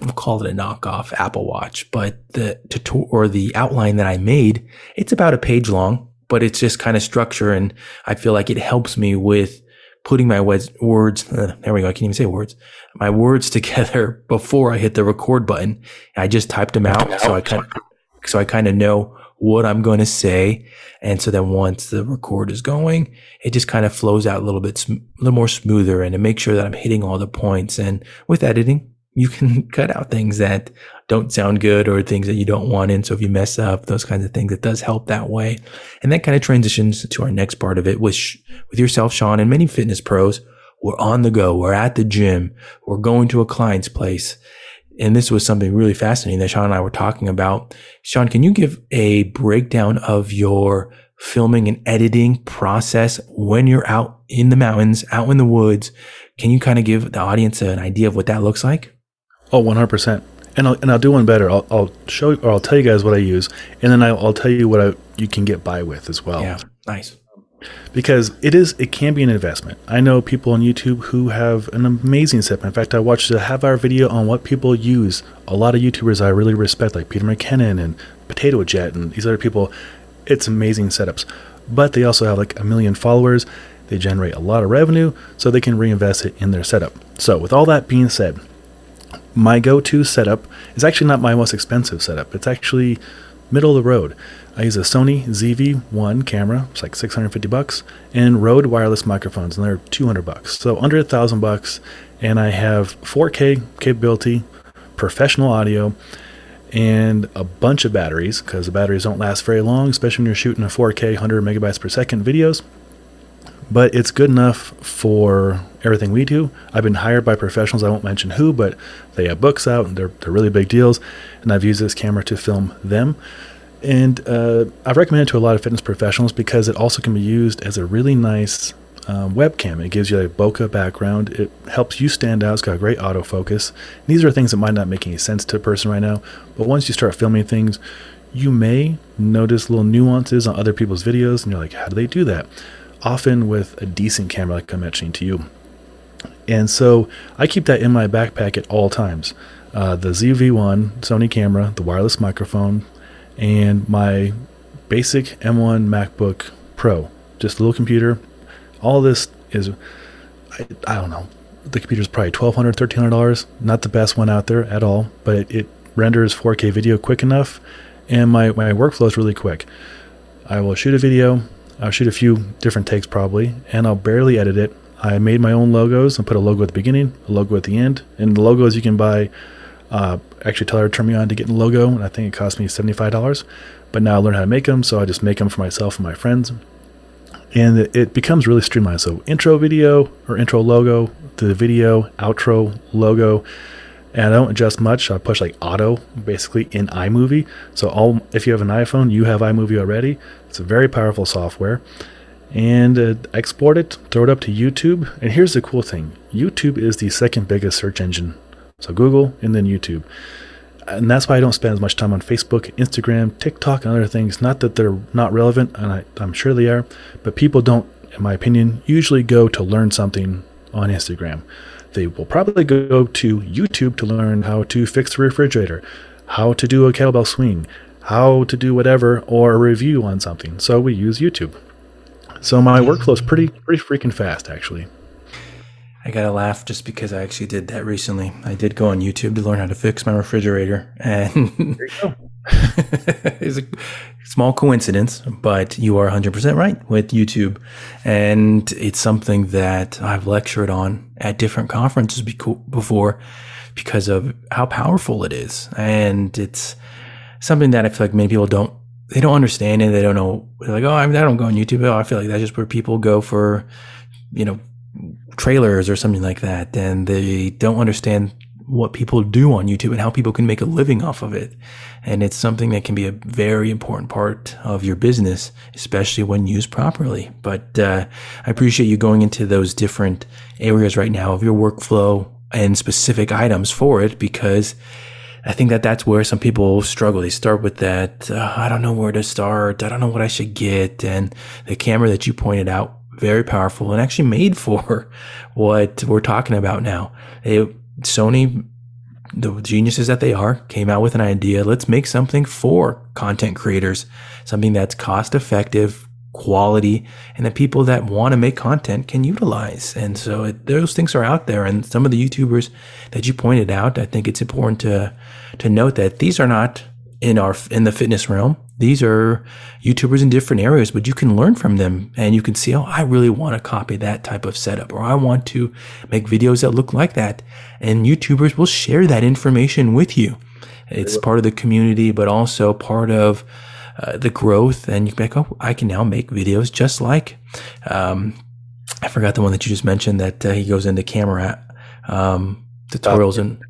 we'll 0.00 0.12
call 0.12 0.42
it 0.42 0.50
a 0.50 0.54
knockoff 0.54 1.12
Apple 1.14 1.46
watch, 1.46 1.90
but 1.90 2.26
the 2.32 2.60
tutorial 2.70 3.08
or 3.10 3.28
the 3.28 3.54
outline 3.54 3.96
that 3.96 4.06
I 4.06 4.16
made, 4.16 4.66
it's 4.96 5.12
about 5.12 5.34
a 5.34 5.38
page 5.38 5.68
long, 5.68 6.08
but 6.28 6.42
it's 6.42 6.60
just 6.60 6.78
kind 6.78 6.96
of 6.96 7.02
structure. 7.02 7.52
And 7.52 7.74
I 8.06 8.14
feel 8.14 8.32
like 8.32 8.48
it 8.48 8.58
helps 8.58 8.96
me 8.96 9.16
with 9.16 9.60
putting 10.04 10.28
my 10.28 10.40
words, 10.40 10.70
words 10.80 11.30
uh, 11.30 11.54
there 11.60 11.74
we 11.74 11.82
go. 11.82 11.88
I 11.88 11.92
can't 11.92 12.04
even 12.04 12.14
say 12.14 12.24
words, 12.24 12.56
my 12.94 13.10
words 13.10 13.50
together 13.50 14.24
before 14.28 14.72
I 14.72 14.78
hit 14.78 14.94
the 14.94 15.04
record 15.04 15.44
button. 15.44 15.82
I 16.16 16.26
just 16.26 16.48
typed 16.48 16.72
them 16.72 16.86
out. 16.86 17.20
So 17.20 17.34
I 17.34 17.42
kind 17.42 17.62
of, 17.62 17.82
so 18.26 18.38
I 18.38 18.44
kind 18.44 18.66
of 18.66 18.74
know 18.74 19.16
what 19.38 19.64
I'm 19.64 19.82
going 19.82 20.00
to 20.00 20.06
say. 20.06 20.66
And 21.00 21.22
so 21.22 21.30
then 21.30 21.50
once 21.50 21.90
the 21.90 22.04
record 22.04 22.50
is 22.50 22.60
going, 22.60 23.14
it 23.44 23.52
just 23.52 23.68
kind 23.68 23.86
of 23.86 23.94
flows 23.94 24.26
out 24.26 24.42
a 24.42 24.44
little 24.44 24.60
bit, 24.60 24.88
a 24.88 25.00
little 25.18 25.32
more 25.32 25.48
smoother 25.48 26.02
and 26.02 26.12
to 26.12 26.18
make 26.18 26.38
sure 26.38 26.54
that 26.54 26.66
I'm 26.66 26.72
hitting 26.72 27.04
all 27.04 27.18
the 27.18 27.28
points. 27.28 27.78
And 27.78 28.04
with 28.26 28.42
editing, 28.42 28.92
you 29.14 29.28
can 29.28 29.68
cut 29.72 29.94
out 29.94 30.10
things 30.10 30.38
that 30.38 30.70
don't 31.06 31.32
sound 31.32 31.60
good 31.60 31.88
or 31.88 32.02
things 32.02 32.26
that 32.26 32.34
you 32.34 32.44
don't 32.44 32.68
want 32.68 32.90
in. 32.90 33.02
So 33.02 33.14
if 33.14 33.20
you 33.20 33.28
mess 33.28 33.58
up, 33.58 33.86
those 33.86 34.04
kinds 34.04 34.24
of 34.24 34.32
things, 34.32 34.52
it 34.52 34.62
does 34.62 34.80
help 34.80 35.06
that 35.06 35.30
way. 35.30 35.58
And 36.02 36.12
that 36.12 36.22
kind 36.22 36.36
of 36.36 36.42
transitions 36.42 37.06
to 37.08 37.22
our 37.22 37.30
next 37.30 37.56
part 37.56 37.78
of 37.78 37.86
it 37.86 38.00
which 38.00 38.42
with 38.70 38.78
yourself, 38.78 39.12
Sean, 39.12 39.40
and 39.40 39.50
many 39.50 39.66
fitness 39.66 40.00
pros. 40.00 40.40
We're 40.80 40.98
on 40.98 41.22
the 41.22 41.30
go. 41.32 41.56
We're 41.56 41.72
at 41.72 41.96
the 41.96 42.04
gym. 42.04 42.54
We're 42.86 42.98
going 42.98 43.26
to 43.28 43.40
a 43.40 43.46
client's 43.46 43.88
place. 43.88 44.36
And 44.98 45.14
this 45.14 45.30
was 45.30 45.46
something 45.46 45.74
really 45.74 45.94
fascinating 45.94 46.40
that 46.40 46.48
Sean 46.48 46.64
and 46.64 46.74
I 46.74 46.80
were 46.80 46.90
talking 46.90 47.28
about. 47.28 47.74
Sean, 48.02 48.28
can 48.28 48.42
you 48.42 48.52
give 48.52 48.80
a 48.90 49.24
breakdown 49.24 49.98
of 49.98 50.32
your 50.32 50.92
filming 51.18 51.68
and 51.68 51.82
editing 51.86 52.42
process 52.44 53.20
when 53.28 53.66
you're 53.66 53.86
out 53.86 54.20
in 54.28 54.48
the 54.48 54.56
mountains, 54.56 55.04
out 55.12 55.30
in 55.30 55.36
the 55.36 55.44
woods? 55.44 55.92
Can 56.38 56.50
you 56.50 56.60
kind 56.60 56.78
of 56.78 56.84
give 56.84 57.12
the 57.12 57.20
audience 57.20 57.62
an 57.62 57.78
idea 57.78 58.08
of 58.08 58.16
what 58.16 58.26
that 58.26 58.42
looks 58.42 58.64
like? 58.64 58.92
Oh, 59.52 59.62
100%. 59.62 60.22
And 60.56 60.66
I'll, 60.66 60.74
and 60.74 60.90
I'll 60.90 60.98
do 60.98 61.12
one 61.12 61.24
better. 61.24 61.48
I'll, 61.48 61.66
I'll 61.70 61.92
show 62.08 62.34
or 62.34 62.50
I'll 62.50 62.60
tell 62.60 62.78
you 62.78 62.84
guys 62.84 63.04
what 63.04 63.14
I 63.14 63.18
use, 63.18 63.48
and 63.80 63.92
then 63.92 64.02
I'll, 64.02 64.18
I'll 64.18 64.32
tell 64.32 64.50
you 64.50 64.68
what 64.68 64.80
I, 64.80 64.94
you 65.16 65.28
can 65.28 65.44
get 65.44 65.62
by 65.62 65.84
with 65.84 66.10
as 66.10 66.26
well. 66.26 66.42
Yeah, 66.42 66.58
nice. 66.86 67.16
Because 67.92 68.30
it 68.42 68.54
is, 68.54 68.74
it 68.78 68.92
can 68.92 69.14
be 69.14 69.22
an 69.22 69.30
investment. 69.30 69.78
I 69.88 70.00
know 70.00 70.22
people 70.22 70.52
on 70.52 70.60
YouTube 70.60 71.04
who 71.04 71.30
have 71.30 71.68
an 71.68 71.84
amazing 71.84 72.42
setup. 72.42 72.64
In 72.64 72.72
fact, 72.72 72.94
I 72.94 73.00
watched 73.00 73.30
uh, 73.32 73.36
a 73.36 73.40
half 73.40 73.64
hour 73.64 73.76
video 73.76 74.08
on 74.08 74.26
what 74.26 74.44
people 74.44 74.74
use. 74.74 75.22
A 75.48 75.56
lot 75.56 75.74
of 75.74 75.80
YouTubers 75.80 76.20
I 76.24 76.28
really 76.28 76.54
respect, 76.54 76.94
like 76.94 77.08
Peter 77.08 77.24
McKinnon 77.24 77.82
and 77.82 77.96
Potato 78.28 78.62
Jet 78.62 78.94
and 78.94 79.12
these 79.12 79.26
other 79.26 79.38
people. 79.38 79.72
It's 80.26 80.46
amazing 80.46 80.88
setups, 80.88 81.24
but 81.68 81.94
they 81.94 82.04
also 82.04 82.26
have 82.26 82.38
like 82.38 82.58
a 82.60 82.64
million 82.64 82.94
followers. 82.94 83.46
They 83.88 83.98
generate 83.98 84.34
a 84.34 84.40
lot 84.40 84.62
of 84.62 84.70
revenue, 84.70 85.12
so 85.38 85.50
they 85.50 85.62
can 85.62 85.78
reinvest 85.78 86.26
it 86.26 86.40
in 86.40 86.50
their 86.50 86.62
setup. 86.62 86.92
So, 87.18 87.38
with 87.38 87.54
all 87.54 87.64
that 87.64 87.88
being 87.88 88.10
said, 88.10 88.38
my 89.34 89.60
go-to 89.60 90.04
setup 90.04 90.46
is 90.76 90.84
actually 90.84 91.06
not 91.06 91.20
my 91.20 91.34
most 91.34 91.54
expensive 91.54 92.02
setup. 92.02 92.34
It's 92.34 92.46
actually 92.46 92.98
middle 93.50 93.76
of 93.76 93.82
the 93.82 93.88
road. 93.88 94.14
I 94.56 94.62
use 94.62 94.76
a 94.76 94.80
Sony 94.80 95.24
ZV-1 95.24 96.26
camera, 96.26 96.66
it's 96.70 96.82
like 96.82 96.96
650 96.96 97.48
bucks, 97.48 97.82
and 98.12 98.42
Rode 98.42 98.66
wireless 98.66 99.06
microphones, 99.06 99.56
and 99.56 99.64
they're 99.64 99.76
200 99.90 100.22
bucks. 100.22 100.58
So 100.58 100.78
under 100.78 100.98
a 100.98 101.04
thousand 101.04 101.40
bucks, 101.40 101.80
and 102.20 102.40
I 102.40 102.50
have 102.50 103.00
4K 103.02 103.62
capability, 103.80 104.42
professional 104.96 105.52
audio, 105.52 105.94
and 106.72 107.28
a 107.34 107.44
bunch 107.44 107.84
of 107.84 107.92
batteries 107.92 108.42
because 108.42 108.66
the 108.66 108.72
batteries 108.72 109.04
don't 109.04 109.18
last 109.18 109.44
very 109.44 109.60
long, 109.60 109.88
especially 109.88 110.22
when 110.22 110.26
you're 110.26 110.34
shooting 110.34 110.64
a 110.64 110.68
4K 110.68 111.14
100 111.14 111.42
megabytes 111.42 111.80
per 111.80 111.88
second 111.88 112.24
videos 112.24 112.62
but 113.70 113.94
it's 113.94 114.10
good 114.10 114.30
enough 114.30 114.72
for 114.84 115.60
everything 115.84 116.10
we 116.10 116.24
do. 116.24 116.50
I've 116.72 116.82
been 116.82 116.94
hired 116.94 117.24
by 117.24 117.36
professionals, 117.36 117.82
I 117.82 117.90
won't 117.90 118.04
mention 118.04 118.30
who, 118.30 118.52
but 118.52 118.76
they 119.14 119.28
have 119.28 119.40
books 119.40 119.66
out 119.66 119.86
and 119.86 119.96
they're, 119.96 120.08
they're 120.08 120.32
really 120.32 120.50
big 120.50 120.68
deals. 120.68 121.00
And 121.42 121.52
I've 121.52 121.64
used 121.64 121.80
this 121.80 121.94
camera 121.94 122.24
to 122.24 122.36
film 122.36 122.74
them. 122.82 123.16
And 123.82 124.26
uh, 124.26 124.66
I've 124.84 124.96
recommended 124.96 125.28
it 125.28 125.32
to 125.32 125.38
a 125.38 125.40
lot 125.40 125.54
of 125.54 125.62
fitness 125.62 125.80
professionals 125.80 126.32
because 126.32 126.68
it 126.68 126.76
also 126.76 127.00
can 127.00 127.14
be 127.14 127.20
used 127.20 127.62
as 127.62 127.78
a 127.78 127.86
really 127.86 128.14
nice 128.14 128.74
um, 129.06 129.34
webcam. 129.34 129.84
It 129.84 129.90
gives 129.90 130.10
you 130.10 130.18
a 130.18 130.28
bokeh 130.28 130.70
background. 130.70 131.30
It 131.30 131.50
helps 131.70 132.00
you 132.00 132.08
stand 132.08 132.42
out. 132.42 132.54
It's 132.54 132.62
got 132.62 132.78
great 132.78 132.98
autofocus. 132.98 133.70
And 133.70 134.06
these 134.06 134.24
are 134.24 134.32
things 134.32 134.50
that 134.50 134.56
might 134.56 134.74
not 134.74 134.88
make 134.88 135.06
any 135.06 135.16
sense 135.16 135.44
to 135.46 135.56
a 135.56 135.60
person 135.60 135.90
right 135.90 136.00
now, 136.00 136.22
but 136.56 136.66
once 136.66 136.88
you 136.88 136.94
start 136.94 137.14
filming 137.14 137.44
things, 137.44 137.78
you 138.34 138.50
may 138.50 138.98
notice 139.16 139.70
little 139.70 139.84
nuances 139.84 140.46
on 140.46 140.56
other 140.56 140.74
people's 140.74 141.02
videos, 141.02 141.44
and 141.44 141.52
you're 141.52 141.60
like, 141.60 141.72
how 141.72 141.88
do 141.88 141.94
they 141.94 142.06
do 142.06 142.24
that? 142.24 142.46
Often 143.02 143.48
with 143.48 143.80
a 143.80 143.86
decent 143.86 144.30
camera 144.30 144.56
like 144.56 144.72
I'm 144.72 144.80
mentioning 144.80 145.12
to 145.12 145.24
you. 145.24 145.44
And 146.46 146.68
so 146.70 147.08
I 147.36 147.46
keep 147.46 147.66
that 147.66 147.80
in 147.80 147.92
my 147.92 148.06
backpack 148.06 148.56
at 148.56 148.66
all 148.68 148.90
times. 148.90 149.34
Uh, 149.74 149.96
the 149.96 150.10
ZV-1 150.10 151.00
Sony 151.00 151.30
camera, 151.30 151.72
the 151.76 151.82
wireless 151.82 152.20
microphone, 152.20 152.86
and 153.36 153.88
my 153.88 154.32
basic 154.88 155.38
M1 155.40 155.86
MacBook 155.88 156.50
Pro. 156.76 157.10
Just 157.38 157.58
a 157.58 157.62
little 157.62 157.74
computer. 157.74 158.18
All 158.80 159.02
this 159.02 159.28
is, 159.50 159.70
I, 160.52 160.66
I 160.86 160.94
don't 160.94 161.10
know, 161.10 161.28
the 161.64 161.80
computer 161.80 162.00
is 162.00 162.08
probably 162.08 162.32
$1,200, 162.32 162.74
$1,300. 162.74 163.46
Not 163.60 163.82
the 163.82 163.88
best 163.88 164.16
one 164.16 164.30
out 164.30 164.46
there 164.46 164.64
at 164.64 164.82
all, 164.82 165.08
but 165.24 165.36
it, 165.36 165.50
it 165.54 165.68
renders 165.94 166.34
4K 166.34 166.72
video 166.72 166.96
quick 166.96 167.22
enough, 167.22 167.60
and 168.08 168.30
my, 168.30 168.50
my 168.52 168.72
workflow 168.72 169.06
is 169.06 169.16
really 169.16 169.34
quick. 169.34 169.66
I 170.46 170.60
will 170.60 170.74
shoot 170.74 170.94
a 170.94 170.98
video, 170.98 171.42
I'll 171.80 171.90
shoot 171.90 172.08
a 172.08 172.12
few 172.12 172.36
different 172.60 172.88
takes 172.88 173.06
probably, 173.06 173.54
and 173.72 173.86
I'll 173.86 173.94
barely 173.94 174.38
edit 174.38 174.56
it. 174.56 174.74
I 175.00 175.18
made 175.18 175.40
my 175.40 175.52
own 175.52 175.72
logos 175.72 176.18
and 176.18 176.26
put 176.26 176.36
a 176.36 176.40
logo 176.40 176.62
at 176.62 176.68
the 176.68 176.74
beginning, 176.74 177.14
a 177.28 177.32
logo 177.32 177.56
at 177.56 177.62
the 177.62 177.78
end, 177.78 178.02
and 178.18 178.36
the 178.36 178.40
logos 178.40 178.74
you 178.74 178.82
can 178.82 178.96
buy. 178.96 179.30
Uh, 179.90 180.18
actually, 180.44 180.66
Tyler 180.66 180.88
turned 180.88 181.08
me 181.08 181.14
on 181.14 181.28
to 181.28 181.34
getting 181.34 181.54
a 181.54 181.58
logo, 181.58 181.88
and 181.88 182.02
I 182.02 182.08
think 182.08 182.34
it 182.34 182.36
cost 182.36 182.58
me 182.58 182.66
seventy-five 182.66 183.12
dollars. 183.12 183.44
But 183.92 184.02
now 184.02 184.16
I 184.16 184.18
learned 184.18 184.36
how 184.36 184.42
to 184.42 184.46
make 184.46 184.64
them, 184.64 184.82
so 184.82 184.98
I 185.00 185.04
just 185.04 185.22
make 185.22 185.38
them 185.38 185.48
for 185.48 185.60
myself 185.60 185.98
and 185.98 186.04
my 186.04 186.14
friends, 186.14 186.52
and 187.54 187.78
it, 187.78 187.96
it 187.96 188.12
becomes 188.12 188.46
really 188.46 188.60
streamlined. 188.60 189.00
So 189.00 189.22
intro 189.26 189.56
video 189.56 190.10
or 190.28 190.36
intro 190.36 190.60
logo 190.60 191.10
to 191.36 191.46
the 191.46 191.54
video, 191.54 192.10
outro 192.18 192.78
logo, 192.92 193.44
and 194.14 194.26
I 194.26 194.30
don't 194.30 194.50
adjust 194.50 194.80
much. 194.80 195.10
I 195.10 195.18
push 195.18 195.40
like 195.40 195.56
auto 195.60 195.98
basically 196.24 196.68
in 196.70 196.86
iMovie. 196.88 197.46
So 197.74 197.88
all 197.88 198.20
if 198.32 198.46
you 198.46 198.52
have 198.52 198.62
an 198.62 198.68
iPhone, 198.68 199.10
you 199.10 199.24
have 199.24 199.40
iMovie 199.40 199.78
already. 199.78 200.18
It's 200.48 200.58
a 200.58 200.64
very 200.64 200.88
powerful 200.88 201.26
software. 201.26 201.80
And 202.54 202.98
uh, 202.98 203.14
export 203.34 203.76
it, 203.76 203.98
throw 204.10 204.24
it 204.24 204.30
up 204.30 204.40
to 204.40 204.52
YouTube. 204.52 205.10
And 205.20 205.32
here's 205.32 205.52
the 205.52 205.60
cool 205.60 205.82
thing: 205.82 206.12
YouTube 206.32 206.78
is 206.78 206.96
the 206.96 207.10
second 207.10 207.46
biggest 207.46 207.76
search 207.78 208.00
engine. 208.00 208.34
So 208.80 208.94
Google 208.94 209.34
and 209.42 209.54
then 209.54 209.66
YouTube. 209.66 210.04
And 210.86 211.10
that's 211.10 211.28
why 211.28 211.36
I 211.36 211.40
don't 211.40 211.52
spend 211.52 211.74
as 211.74 211.80
much 211.80 211.96
time 211.96 212.14
on 212.14 212.22
Facebook, 212.22 212.72
Instagram, 212.76 213.38
TikTok, 213.38 213.84
and 213.84 213.94
other 213.94 214.06
things. 214.06 214.40
Not 214.40 214.60
that 214.60 214.76
they're 214.76 214.98
not 215.12 215.32
relevant, 215.34 215.76
and 215.76 215.92
I, 215.92 216.04
I'm 216.16 216.32
sure 216.32 216.54
they 216.54 216.68
are, 216.68 216.86
but 217.22 217.36
people 217.36 217.60
don't, 217.60 217.86
in 218.16 218.22
my 218.22 218.32
opinion, 218.32 218.82
usually 218.86 219.22
go 219.22 219.48
to 219.48 219.62
learn 219.62 219.90
something 219.90 220.44
on 220.72 220.88
Instagram. 220.88 221.42
They 221.92 222.06
will 222.06 222.26
probably 222.26 222.64
go 222.64 223.06
to 223.06 223.40
YouTube 223.40 223.96
to 223.96 224.06
learn 224.06 224.42
how 224.42 224.64
to 224.64 224.86
fix 224.86 225.16
the 225.16 225.22
refrigerator, 225.22 225.82
how 226.26 226.52
to 226.52 226.68
do 226.68 226.86
a 226.86 226.92
kettlebell 226.92 227.26
swing, 227.26 227.66
how 228.02 228.44
to 228.44 228.56
do 228.56 228.74
whatever, 228.74 229.20
or 229.26 229.54
a 229.54 229.58
review 229.58 230.02
on 230.04 230.20
something. 230.20 230.58
So 230.58 230.80
we 230.80 230.94
use 230.94 231.18
YouTube. 231.18 231.54
So 232.40 232.62
my 232.62 232.80
workflow 232.80 233.14
is 233.14 233.20
pretty 233.20 233.48
pretty 233.48 233.82
freaking 233.82 234.12
fast, 234.12 234.48
actually. 234.48 234.86
I 236.04 236.10
gotta 236.10 236.30
laugh 236.30 236.64
just 236.64 236.84
because 236.84 237.12
I 237.12 237.22
actually 237.22 237.48
did 237.48 237.68
that 237.68 237.84
recently. 237.84 238.32
I 238.44 238.54
did 238.54 238.74
go 238.74 238.88
on 238.88 239.00
YouTube 239.00 239.34
to 239.34 239.42
learn 239.42 239.58
how 239.58 239.66
to 239.66 239.74
fix 239.74 240.06
my 240.06 240.12
refrigerator, 240.12 240.94
and 240.98 241.78
it's 243.40 243.58
a 243.58 243.66
small 244.24 244.52
coincidence, 244.52 245.20
but 245.20 245.78
you 245.78 245.98
are 245.98 246.10
100% 246.10 246.56
right 246.56 246.88
with 246.88 247.10
YouTube. 247.10 247.60
And 248.04 248.70
it's 248.72 248.98
something 248.98 249.48
that 249.48 250.00
I've 250.02 250.26
lectured 250.26 250.70
on 250.70 251.10
at 251.18 251.38
different 251.38 251.68
conferences 251.70 252.22
before 252.22 253.20
because 253.74 254.08
of 254.08 254.34
how 254.50 254.66
powerful 254.66 255.24
it 255.24 255.32
is. 255.32 255.68
And 255.76 256.36
it's 256.38 256.76
something 257.40 257.70
that 257.70 257.84
I 257.84 257.88
feel 257.88 258.06
like 258.06 258.14
many 258.14 258.28
people 258.28 258.46
don't, 258.46 258.72
they 259.08 259.20
don't 259.20 259.34
understand 259.34 259.80
and 259.82 259.94
they 259.94 260.02
don't 260.02 260.16
know. 260.16 260.48
They're 260.60 260.70
like, 260.70 260.84
oh, 260.84 260.92
I, 260.92 261.06
don't 261.06 261.36
go 261.36 261.44
on 261.44 261.54
YouTube. 261.54 261.84
Oh, 261.84 261.96
I 261.96 262.02
feel 262.02 262.18
like 262.18 262.28
that's 262.28 262.40
just 262.40 262.56
where 262.56 262.66
people 262.66 262.98
go 262.98 263.20
for, 263.20 263.66
you 264.32 264.44
know, 264.44 264.60
trailers 265.36 265.88
or 265.88 265.96
something 265.96 266.22
like 266.22 266.40
that. 266.40 266.76
And 266.76 267.06
they 267.06 267.50
don't 267.50 267.78
understand 267.78 268.34
what 268.68 268.92
people 268.92 269.22
do 269.22 269.52
on 269.52 269.66
YouTube 269.66 269.90
and 269.90 270.00
how 270.00 270.10
people 270.10 270.32
can 270.32 270.46
make 270.46 270.60
a 270.60 270.66
living 270.66 271.02
off 271.02 271.22
of 271.22 271.32
it. 271.32 271.54
And 272.04 272.22
it's 272.22 272.36
something 272.36 272.70
that 272.70 272.84
can 272.84 272.94
be 272.94 273.06
a 273.06 273.12
very 273.12 273.70
important 273.70 274.10
part 274.10 274.56
of 274.62 274.84
your 274.84 274.96
business, 274.96 275.52
especially 275.74 276.24
when 276.24 276.46
used 276.46 276.70
properly. 276.70 277.30
But 277.42 277.78
uh, 277.78 278.06
I 278.46 278.50
appreciate 278.50 278.86
you 278.86 278.96
going 278.96 279.22
into 279.22 279.46
those 279.46 279.74
different 279.74 280.26
areas 280.60 280.96
right 280.96 281.10
now 281.10 281.32
of 281.32 281.42
your 281.42 281.54
workflow 281.54 282.28
and 282.52 282.76
specific 282.76 283.32
items 283.32 283.70
for 283.70 284.02
it 284.02 284.18
because 284.18 284.74
I 285.44 285.52
think 285.52 285.70
that 285.70 285.82
that's 285.82 286.06
where 286.06 286.24
some 286.24 286.38
people 286.38 286.82
struggle. 286.82 287.20
They 287.22 287.30
start 287.30 287.62
with 287.62 287.76
that, 287.76 288.30
uh, 288.30 288.54
I 288.56 288.68
don't 288.68 288.82
know 288.82 288.92
where 288.92 289.12
to 289.12 289.22
start. 289.22 289.82
I 289.82 289.88
don't 289.88 290.00
know 290.00 290.08
what 290.08 290.22
I 290.22 290.28
should 290.28 290.54
get. 290.54 291.04
And 291.04 291.34
the 291.66 291.76
camera 291.76 292.10
that 292.10 292.26
you 292.26 292.34
pointed 292.34 292.68
out, 292.68 292.98
very 293.12 293.42
powerful 293.42 293.92
and 293.92 294.00
actually 294.00 294.28
made 294.28 294.56
for 294.58 295.08
what 295.54 296.04
we're 296.04 296.20
talking 296.20 296.56
about 296.56 296.82
now. 296.82 297.12
It, 297.44 297.74
Sony, 298.00 298.64
the 299.34 299.60
geniuses 299.60 300.06
that 300.06 300.20
they 300.20 300.32
are, 300.32 300.56
came 300.68 300.88
out 300.88 301.02
with 301.02 301.14
an 301.14 301.20
idea. 301.20 301.64
Let's 301.64 301.88
make 301.88 302.06
something 302.06 302.44
for 302.44 303.02
content 303.14 303.56
creators, 303.56 304.06
something 304.44 304.72
that's 304.72 304.94
cost 304.94 305.34
effective, 305.34 306.08
quality, 306.32 307.04
and 307.36 307.44
that 307.44 307.54
people 307.54 307.84
that 307.84 308.04
want 308.04 308.32
to 308.32 308.36
make 308.36 308.56
content 308.56 309.08
can 309.08 309.24
utilize. 309.24 309.96
And 309.96 310.16
so 310.16 310.44
it, 310.44 310.66
those 310.66 310.94
things 310.94 311.14
are 311.14 311.24
out 311.24 311.46
there. 311.46 311.64
And 311.64 311.84
some 311.84 312.04
of 312.04 312.10
the 312.10 312.28
YouTubers 312.28 312.70
that 313.10 313.26
you 313.26 313.34
pointed 313.34 313.70
out, 313.70 313.98
I 313.98 314.06
think 314.06 314.28
it's 314.28 314.40
important 314.40 314.80
to 314.80 315.14
to 315.58 315.68
note 315.68 315.96
that 315.96 316.18
these 316.18 316.38
are 316.38 316.46
not 316.46 316.84
in 317.20 317.38
our 317.38 317.56
in 317.70 317.84
the 317.84 317.92
fitness 317.92 318.30
realm. 318.30 318.56
These 318.78 319.02
are 319.02 319.44
YouTubers 319.82 320.22
in 320.22 320.30
different 320.30 320.62
areas, 320.62 320.92
but 320.92 321.06
you 321.06 321.14
can 321.14 321.36
learn 321.36 321.56
from 321.56 321.76
them 321.76 322.12
and 322.16 322.34
you 322.34 322.42
can 322.42 322.54
see, 322.54 322.74
oh, 322.74 322.82
I 322.84 323.02
really 323.02 323.28
want 323.28 323.56
to 323.56 323.60
copy 323.60 323.96
that 323.96 324.22
type 324.22 324.46
of 324.46 324.56
setup 324.56 324.92
or 324.92 325.00
I 325.00 325.14
want 325.14 325.46
to 325.46 325.72
make 326.10 326.26
videos 326.26 326.62
that 326.62 326.70
look 326.70 326.92
like 326.92 327.14
that. 327.14 327.42
And 327.80 328.06
YouTubers 328.06 328.56
will 328.56 328.66
share 328.66 329.06
that 329.08 329.24
information 329.24 329.94
with 329.94 330.16
you. 330.16 330.38
It's 330.90 331.18
part 331.18 331.38
of 331.38 331.44
the 331.44 331.50
community, 331.50 332.12
but 332.12 332.28
also 332.28 332.72
part 332.72 333.10
of 333.10 333.44
uh, 333.98 334.16
the 334.16 334.30
growth. 334.30 334.88
And 334.88 335.06
you 335.06 335.12
can 335.12 335.26
be 335.26 335.34
like, 335.34 335.36
oh, 335.36 335.56
I 335.60 335.74
can 335.74 335.88
now 335.88 336.04
make 336.04 336.30
videos 336.30 336.72
just 336.72 337.00
like, 337.00 337.36
um, 337.86 338.34
I 339.02 339.08
forgot 339.08 339.34
the 339.34 339.42
one 339.42 339.52
that 339.52 339.66
you 339.66 339.70
just 339.70 339.84
mentioned 339.84 340.20
that 340.20 340.46
uh, 340.46 340.52
he 340.52 340.64
goes 340.64 340.86
into 340.86 341.02
camera 341.02 341.62
um, 342.08 342.64
tutorials 342.90 343.38
and 343.38 343.62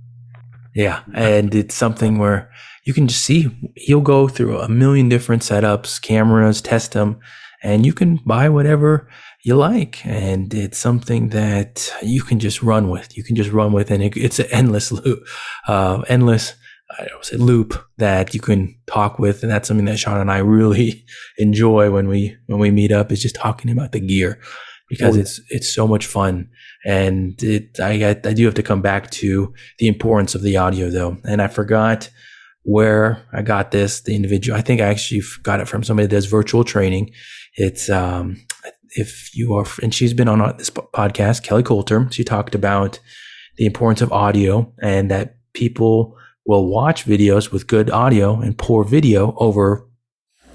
yeah, 0.74 1.00
and 1.12 1.54
it's 1.54 1.74
something 1.74 2.18
where 2.18 2.52
you 2.88 2.94
can 2.94 3.06
just 3.06 3.22
see 3.22 3.50
he'll 3.76 4.00
go 4.00 4.28
through 4.28 4.58
a 4.58 4.66
million 4.66 5.10
different 5.10 5.42
setups, 5.42 6.00
cameras, 6.00 6.62
test 6.62 6.92
them, 6.92 7.20
and 7.62 7.84
you 7.84 7.92
can 7.92 8.16
buy 8.24 8.48
whatever 8.48 9.10
you 9.44 9.56
like. 9.56 10.00
And 10.06 10.54
it's 10.54 10.78
something 10.78 11.28
that 11.28 11.92
you 12.02 12.22
can 12.22 12.38
just 12.38 12.62
run 12.62 12.88
with. 12.88 13.14
You 13.14 13.22
can 13.22 13.36
just 13.36 13.52
run 13.52 13.72
with, 13.72 13.90
and 13.90 14.02
it, 14.02 14.16
it's 14.16 14.38
an 14.38 14.46
endless 14.50 14.90
loop, 14.98 15.28
uh, 15.66 16.02
endless. 16.08 16.54
I 16.98 17.04
don't 17.04 17.22
say 17.22 17.36
loop 17.36 17.74
that 17.98 18.32
you 18.32 18.40
can 18.40 18.74
talk 18.86 19.18
with, 19.18 19.42
and 19.42 19.52
that's 19.52 19.68
something 19.68 19.84
that 19.84 19.98
Sean 19.98 20.22
and 20.22 20.30
I 20.30 20.38
really 20.38 21.04
enjoy 21.36 21.90
when 21.90 22.08
we 22.08 22.38
when 22.46 22.58
we 22.58 22.70
meet 22.70 22.90
up 22.90 23.12
is 23.12 23.20
just 23.20 23.34
talking 23.34 23.70
about 23.70 23.92
the 23.92 24.00
gear 24.00 24.40
because 24.88 25.14
oh, 25.14 25.20
it's 25.20 25.42
it's 25.50 25.74
so 25.74 25.86
much 25.86 26.06
fun 26.06 26.48
and 26.86 27.42
it 27.42 27.78
I 27.78 28.16
I 28.24 28.32
do 28.32 28.46
have 28.46 28.54
to 28.54 28.62
come 28.62 28.80
back 28.80 29.10
to 29.10 29.52
the 29.78 29.88
importance 29.88 30.34
of 30.34 30.40
the 30.40 30.56
audio 30.56 30.88
though 30.88 31.18
and 31.24 31.42
I 31.42 31.48
forgot 31.48 32.08
where 32.68 33.26
I 33.32 33.40
got 33.40 33.70
this 33.70 34.02
the 34.02 34.14
individual 34.14 34.58
I 34.58 34.60
think 34.60 34.82
I 34.82 34.88
actually 34.88 35.22
got 35.42 35.60
it 35.60 35.68
from 35.68 35.82
somebody 35.82 36.06
that 36.06 36.14
does 36.14 36.26
virtual 36.26 36.64
training. 36.64 37.12
It's 37.54 37.88
um 37.88 38.36
if 38.90 39.34
you 39.34 39.54
are 39.54 39.64
and 39.82 39.94
she's 39.94 40.12
been 40.12 40.28
on 40.28 40.56
this 40.58 40.68
podcast 40.68 41.42
Kelly 41.42 41.62
Coulter. 41.62 42.08
She 42.10 42.24
talked 42.24 42.54
about 42.54 43.00
the 43.56 43.64
importance 43.64 44.02
of 44.02 44.12
audio 44.12 44.70
and 44.82 45.10
that 45.10 45.36
people 45.54 46.14
will 46.44 46.68
watch 46.68 47.06
videos 47.06 47.50
with 47.50 47.66
good 47.66 47.88
audio 47.88 48.38
and 48.38 48.58
poor 48.58 48.84
video 48.84 49.34
over 49.38 49.88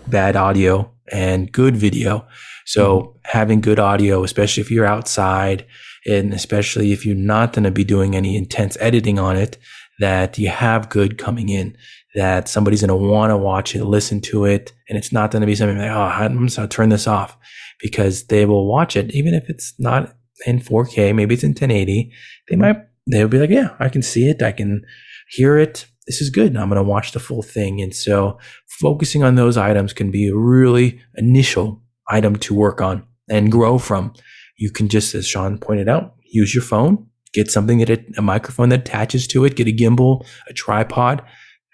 bad 0.06 0.36
audio 0.36 0.92
and 1.12 1.52
good 1.52 1.76
video. 1.76 2.28
So 2.68 3.00
mm-hmm. 3.00 3.18
having 3.24 3.60
good 3.60 3.80
audio, 3.80 4.24
especially 4.24 4.62
if 4.62 4.70
you're 4.70 4.86
outside 4.86 5.66
and 6.06 6.32
especially 6.32 6.92
if 6.92 7.08
you're 7.08 7.16
not 7.16 7.54
going 7.54 7.64
to 7.64 7.72
be 7.72 7.84
doing 7.84 8.16
any 8.16 8.38
intense 8.38 8.78
editing 8.80 9.18
on 9.18 9.36
it, 9.36 9.58
that 10.00 10.38
you 10.38 10.50
have 10.50 10.90
good 10.90 11.18
coming 11.18 11.50
in, 11.50 11.78
that 12.16 12.48
somebody's 12.48 12.82
going 12.82 12.90
to 12.90 12.96
want 12.96 13.32
to 13.32 13.38
watch 13.38 13.76
it, 13.76 13.86
listen 13.86 14.22
to 14.22 14.46
it. 14.46 14.72
And 14.88 14.98
it's 14.98 15.12
not 15.12 15.32
going 15.32 15.42
to 15.42 15.48
be 15.48 15.56
something 15.56 15.78
like, 15.78 15.90
oh, 15.90 16.02
I'm 16.02 16.48
to 16.48 16.68
turn 16.68 16.90
this 16.90 17.08
off 17.08 17.38
because 17.80 18.26
they 18.26 18.46
will 18.46 18.68
watch 18.68 18.96
it, 18.96 19.12
even 19.14 19.34
if 19.34 19.50
it's 19.50 19.74
not 19.80 20.16
in 20.46 20.60
4K, 20.60 21.16
maybe 21.16 21.34
it's 21.34 21.44
in 21.44 21.52
1080. 21.52 22.12
They 22.50 22.56
might, 22.56 22.78
they'll 23.08 23.28
be 23.28 23.40
like, 23.40 23.50
yeah, 23.50 23.76
I 23.80 23.90
can 23.90 24.02
see 24.02 24.30
it. 24.30 24.42
I 24.42 24.52
can 24.52 24.84
hear 25.30 25.58
it. 25.58 25.86
This 26.06 26.22
is 26.22 26.30
good. 26.30 26.56
I'm 26.56 26.70
going 26.70 26.78
to 26.78 26.84
watch 26.84 27.14
the 27.14 27.20
full 27.20 27.42
thing. 27.42 27.82
And 27.82 27.96
so 27.96 28.38
focusing 28.80 29.24
on 29.24 29.36
those 29.36 29.58
items 29.58 29.94
can 29.94 30.12
be 30.12 30.28
a 30.28 30.36
really 30.36 31.00
initial 31.16 31.82
item 32.10 32.36
to 32.38 32.54
work 32.54 32.82
on 32.82 33.06
and 33.30 33.52
grow 33.52 33.78
from. 33.78 34.14
You 34.58 34.70
can 34.70 34.90
just, 34.90 35.16
as 35.16 35.26
Sean 35.26 35.58
pointed 35.58 35.90
out, 35.90 36.16
use 36.26 36.54
your 36.54 36.64
phone, 36.64 37.08
get 37.34 37.50
something 37.50 37.80
that 37.80 37.90
it, 37.90 38.06
a 38.18 38.22
microphone 38.22 38.70
that 38.70 38.82
attaches 38.82 39.28
to 39.28 39.46
it, 39.46 39.56
get 39.56 39.68
a 39.68 39.72
gimbal, 39.72 40.26
a 40.48 40.54
tripod. 40.54 41.24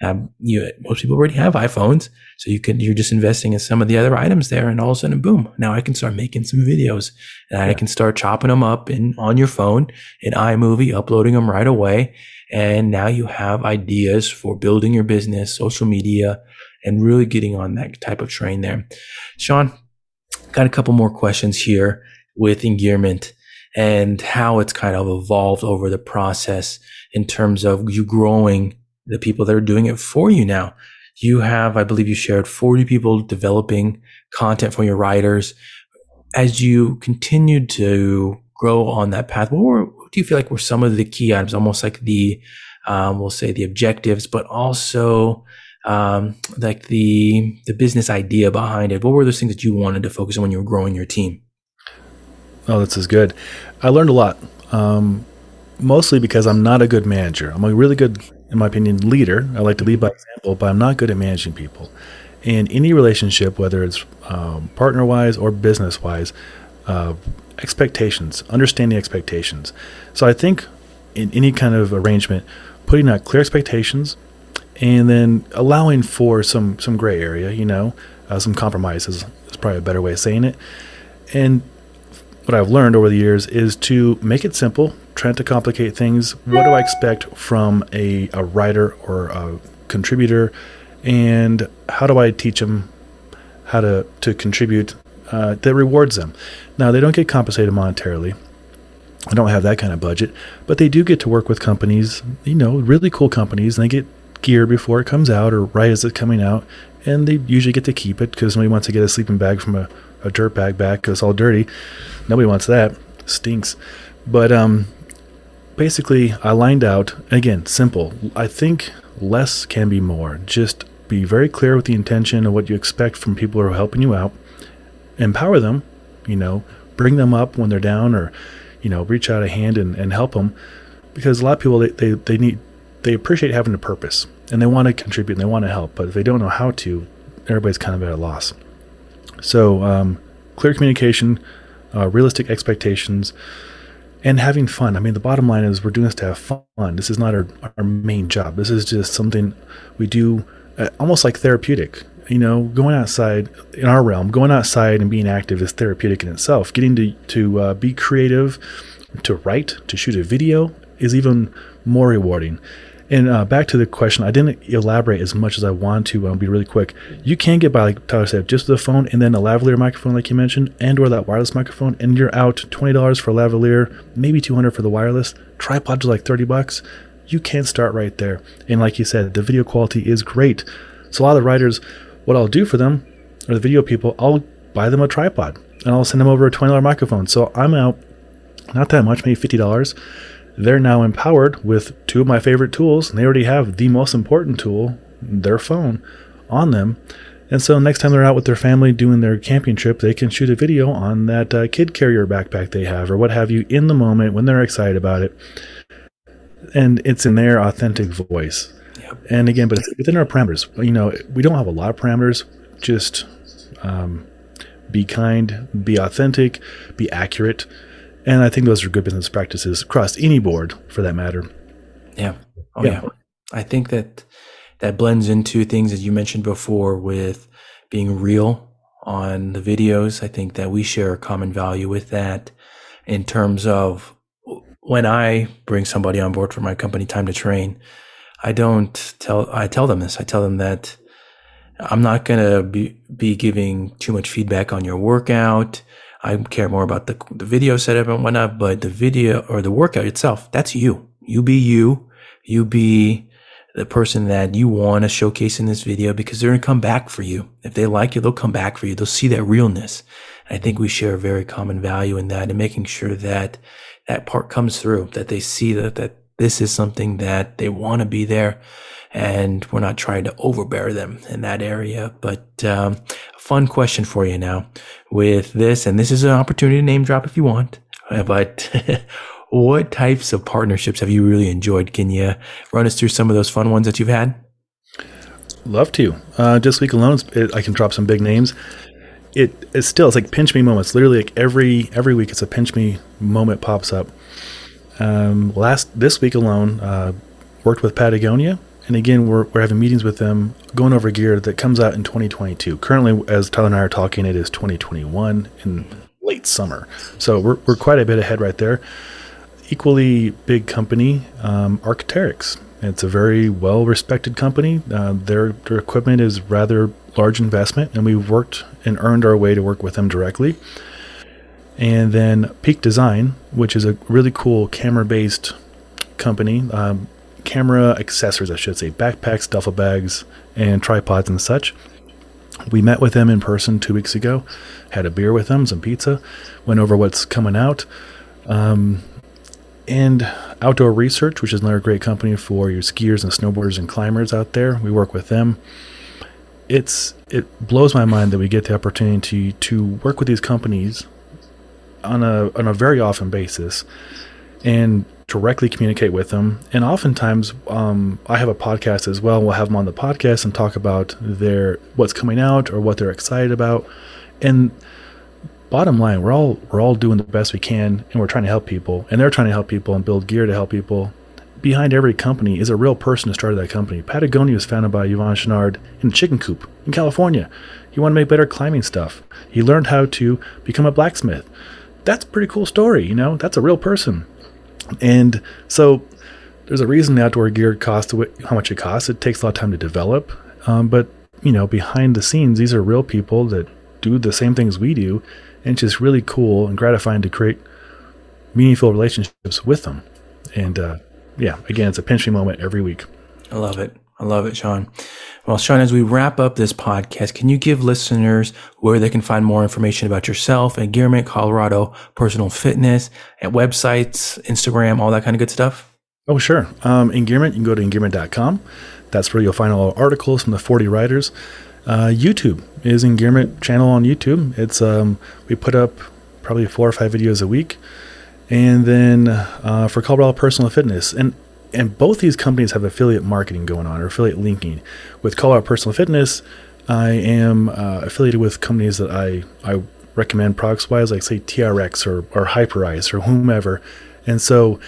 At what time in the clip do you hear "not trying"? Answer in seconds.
269.79-270.23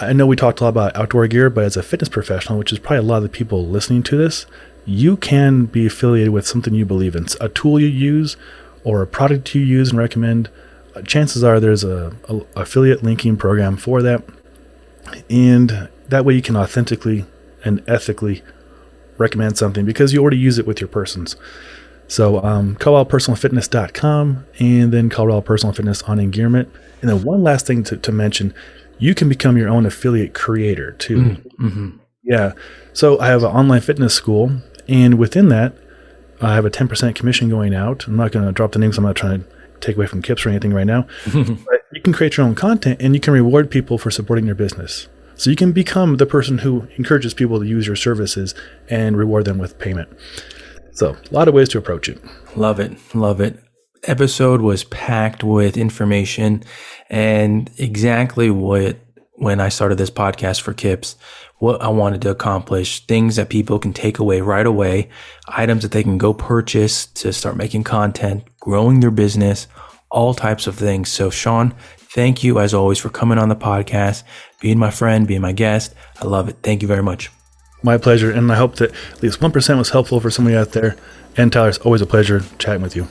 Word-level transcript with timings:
I 0.00 0.12
know 0.12 0.26
we 0.26 0.36
talked 0.36 0.60
a 0.60 0.64
lot 0.64 0.68
about 0.68 0.94
outdoor 0.94 1.26
gear, 1.26 1.50
but 1.50 1.64
as 1.64 1.76
a 1.76 1.82
fitness 1.82 2.08
professional, 2.08 2.56
which 2.56 2.72
is 2.72 2.78
probably 2.78 2.98
a 2.98 3.02
lot 3.02 3.16
of 3.16 3.24
the 3.24 3.28
people 3.28 3.66
listening 3.66 4.04
to 4.04 4.16
this, 4.16 4.46
you 4.84 5.16
can 5.16 5.64
be 5.64 5.86
affiliated 5.86 6.32
with 6.32 6.46
something 6.46 6.72
you 6.72 6.86
believe 6.86 7.16
in, 7.16 7.26
a 7.40 7.48
tool 7.48 7.80
you 7.80 7.88
use 7.88 8.36
or 8.84 9.02
a 9.02 9.06
product 9.08 9.54
you 9.54 9.62
use 9.62 9.90
and 9.90 9.98
recommend. 9.98 10.48
Uh, 10.94 11.02
chances 11.02 11.42
are 11.42 11.58
there's 11.58 11.82
a, 11.82 12.14
a 12.28 12.40
affiliate 12.54 13.02
linking 13.02 13.36
program 13.36 13.76
for 13.76 14.02
that, 14.02 14.22
and 15.28 15.88
that 16.08 16.24
way 16.24 16.34
you 16.34 16.42
can 16.42 16.56
authentically 16.56 17.24
and 17.64 17.82
ethically 17.88 18.42
recommend 19.18 19.58
something 19.58 19.84
because 19.84 20.12
you 20.12 20.20
already 20.20 20.38
use 20.38 20.58
it 20.58 20.66
with 20.66 20.80
your 20.80 20.88
persons. 20.88 21.36
So, 22.06 22.42
um, 22.42 22.76
ColoradoPersonalFitness.com 22.76 24.46
and 24.58 24.92
then 24.92 25.10
Colorado 25.10 25.42
Personal 25.42 25.74
Fitness 25.74 26.02
on 26.04 26.18
Engearment. 26.18 26.68
And 27.02 27.10
then 27.10 27.22
one 27.22 27.42
last 27.42 27.66
thing 27.66 27.84
to, 27.84 27.96
to 27.98 28.12
mention, 28.12 28.54
you 28.98 29.14
can 29.14 29.28
become 29.28 29.56
your 29.56 29.68
own 29.68 29.84
affiliate 29.84 30.32
creator 30.32 30.92
too. 30.92 31.18
Mm, 31.18 31.52
mm-hmm. 31.60 31.88
Yeah. 32.22 32.52
So 32.92 33.20
I 33.20 33.26
have 33.28 33.42
an 33.42 33.50
online 33.50 33.82
fitness 33.82 34.14
school 34.14 34.62
and 34.88 35.18
within 35.18 35.48
that, 35.50 35.74
I 36.40 36.54
have 36.54 36.64
a 36.64 36.70
10% 36.70 37.14
commission 37.14 37.48
going 37.48 37.74
out. 37.74 38.06
I'm 38.06 38.16
not 38.16 38.32
going 38.32 38.46
to 38.46 38.52
drop 38.52 38.72
the 38.72 38.78
names. 38.78 38.96
I'm 38.96 39.04
not 39.04 39.16
trying 39.16 39.42
to 39.42 39.46
take 39.80 39.96
away 39.96 40.06
from 40.06 40.22
KIPS 40.22 40.46
or 40.46 40.50
anything 40.50 40.72
right 40.72 40.86
now. 40.86 41.06
but 41.32 41.84
you 41.92 42.00
can 42.00 42.12
create 42.12 42.36
your 42.36 42.46
own 42.46 42.54
content 42.54 43.00
and 43.00 43.14
you 43.14 43.20
can 43.20 43.34
reward 43.34 43.70
people 43.70 43.98
for 43.98 44.10
supporting 44.10 44.46
your 44.46 44.54
business. 44.54 45.08
So 45.38 45.50
you 45.50 45.56
can 45.56 45.70
become 45.70 46.16
the 46.16 46.26
person 46.26 46.58
who 46.58 46.88
encourages 46.96 47.32
people 47.32 47.60
to 47.60 47.66
use 47.66 47.86
your 47.86 47.94
services 47.96 48.56
and 48.90 49.16
reward 49.16 49.44
them 49.44 49.58
with 49.58 49.78
payment. 49.78 50.08
So, 50.92 51.10
a 51.30 51.34
lot 51.34 51.46
of 51.46 51.54
ways 51.54 51.68
to 51.70 51.78
approach 51.78 52.08
it. 52.08 52.20
Love 52.56 52.80
it. 52.80 52.92
Love 53.14 53.40
it. 53.40 53.62
Episode 54.04 54.60
was 54.60 54.82
packed 54.84 55.44
with 55.44 55.76
information 55.76 56.64
and 57.08 57.70
exactly 57.78 58.50
what 58.50 58.96
when 59.34 59.60
I 59.60 59.68
started 59.68 59.96
this 59.96 60.10
podcast 60.10 60.60
for 60.60 60.74
KIPS, 60.74 61.14
what 61.58 61.80
I 61.80 61.88
wanted 61.88 62.20
to 62.22 62.30
accomplish, 62.30 63.06
things 63.06 63.36
that 63.36 63.48
people 63.48 63.78
can 63.78 63.92
take 63.92 64.18
away 64.18 64.40
right 64.40 64.66
away, 64.66 65.08
items 65.46 65.82
that 65.82 65.92
they 65.92 66.02
can 66.02 66.18
go 66.18 66.34
purchase 66.34 67.06
to 67.06 67.32
start 67.32 67.56
making 67.56 67.84
content, 67.84 68.42
growing 68.58 68.98
their 68.98 69.12
business, 69.12 69.68
all 70.10 70.34
types 70.34 70.66
of 70.66 70.74
things. 70.74 71.08
So, 71.08 71.30
Sean, 71.30 71.74
thank 72.14 72.44
you 72.44 72.58
as 72.58 72.74
always 72.74 72.98
for 72.98 73.08
coming 73.08 73.38
on 73.38 73.48
the 73.48 73.56
podcast, 73.56 74.22
being 74.60 74.78
my 74.78 74.90
friend, 74.90 75.26
being 75.26 75.40
my 75.40 75.52
guest. 75.52 75.94
I 76.20 76.26
love 76.26 76.48
it. 76.48 76.58
Thank 76.62 76.82
you 76.82 76.88
very 76.88 77.02
much. 77.02 77.30
My 77.82 77.98
pleasure. 77.98 78.30
And 78.30 78.50
I 78.50 78.56
hope 78.56 78.76
that 78.76 78.90
at 79.12 79.22
least 79.22 79.40
1% 79.40 79.78
was 79.78 79.90
helpful 79.90 80.20
for 80.20 80.30
somebody 80.30 80.56
out 80.56 80.72
there. 80.72 80.96
And 81.36 81.52
Tyler, 81.52 81.68
it's 81.68 81.78
always 81.78 82.00
a 82.00 82.06
pleasure 82.06 82.42
chatting 82.58 82.82
with 82.82 82.96
you. 82.96 83.08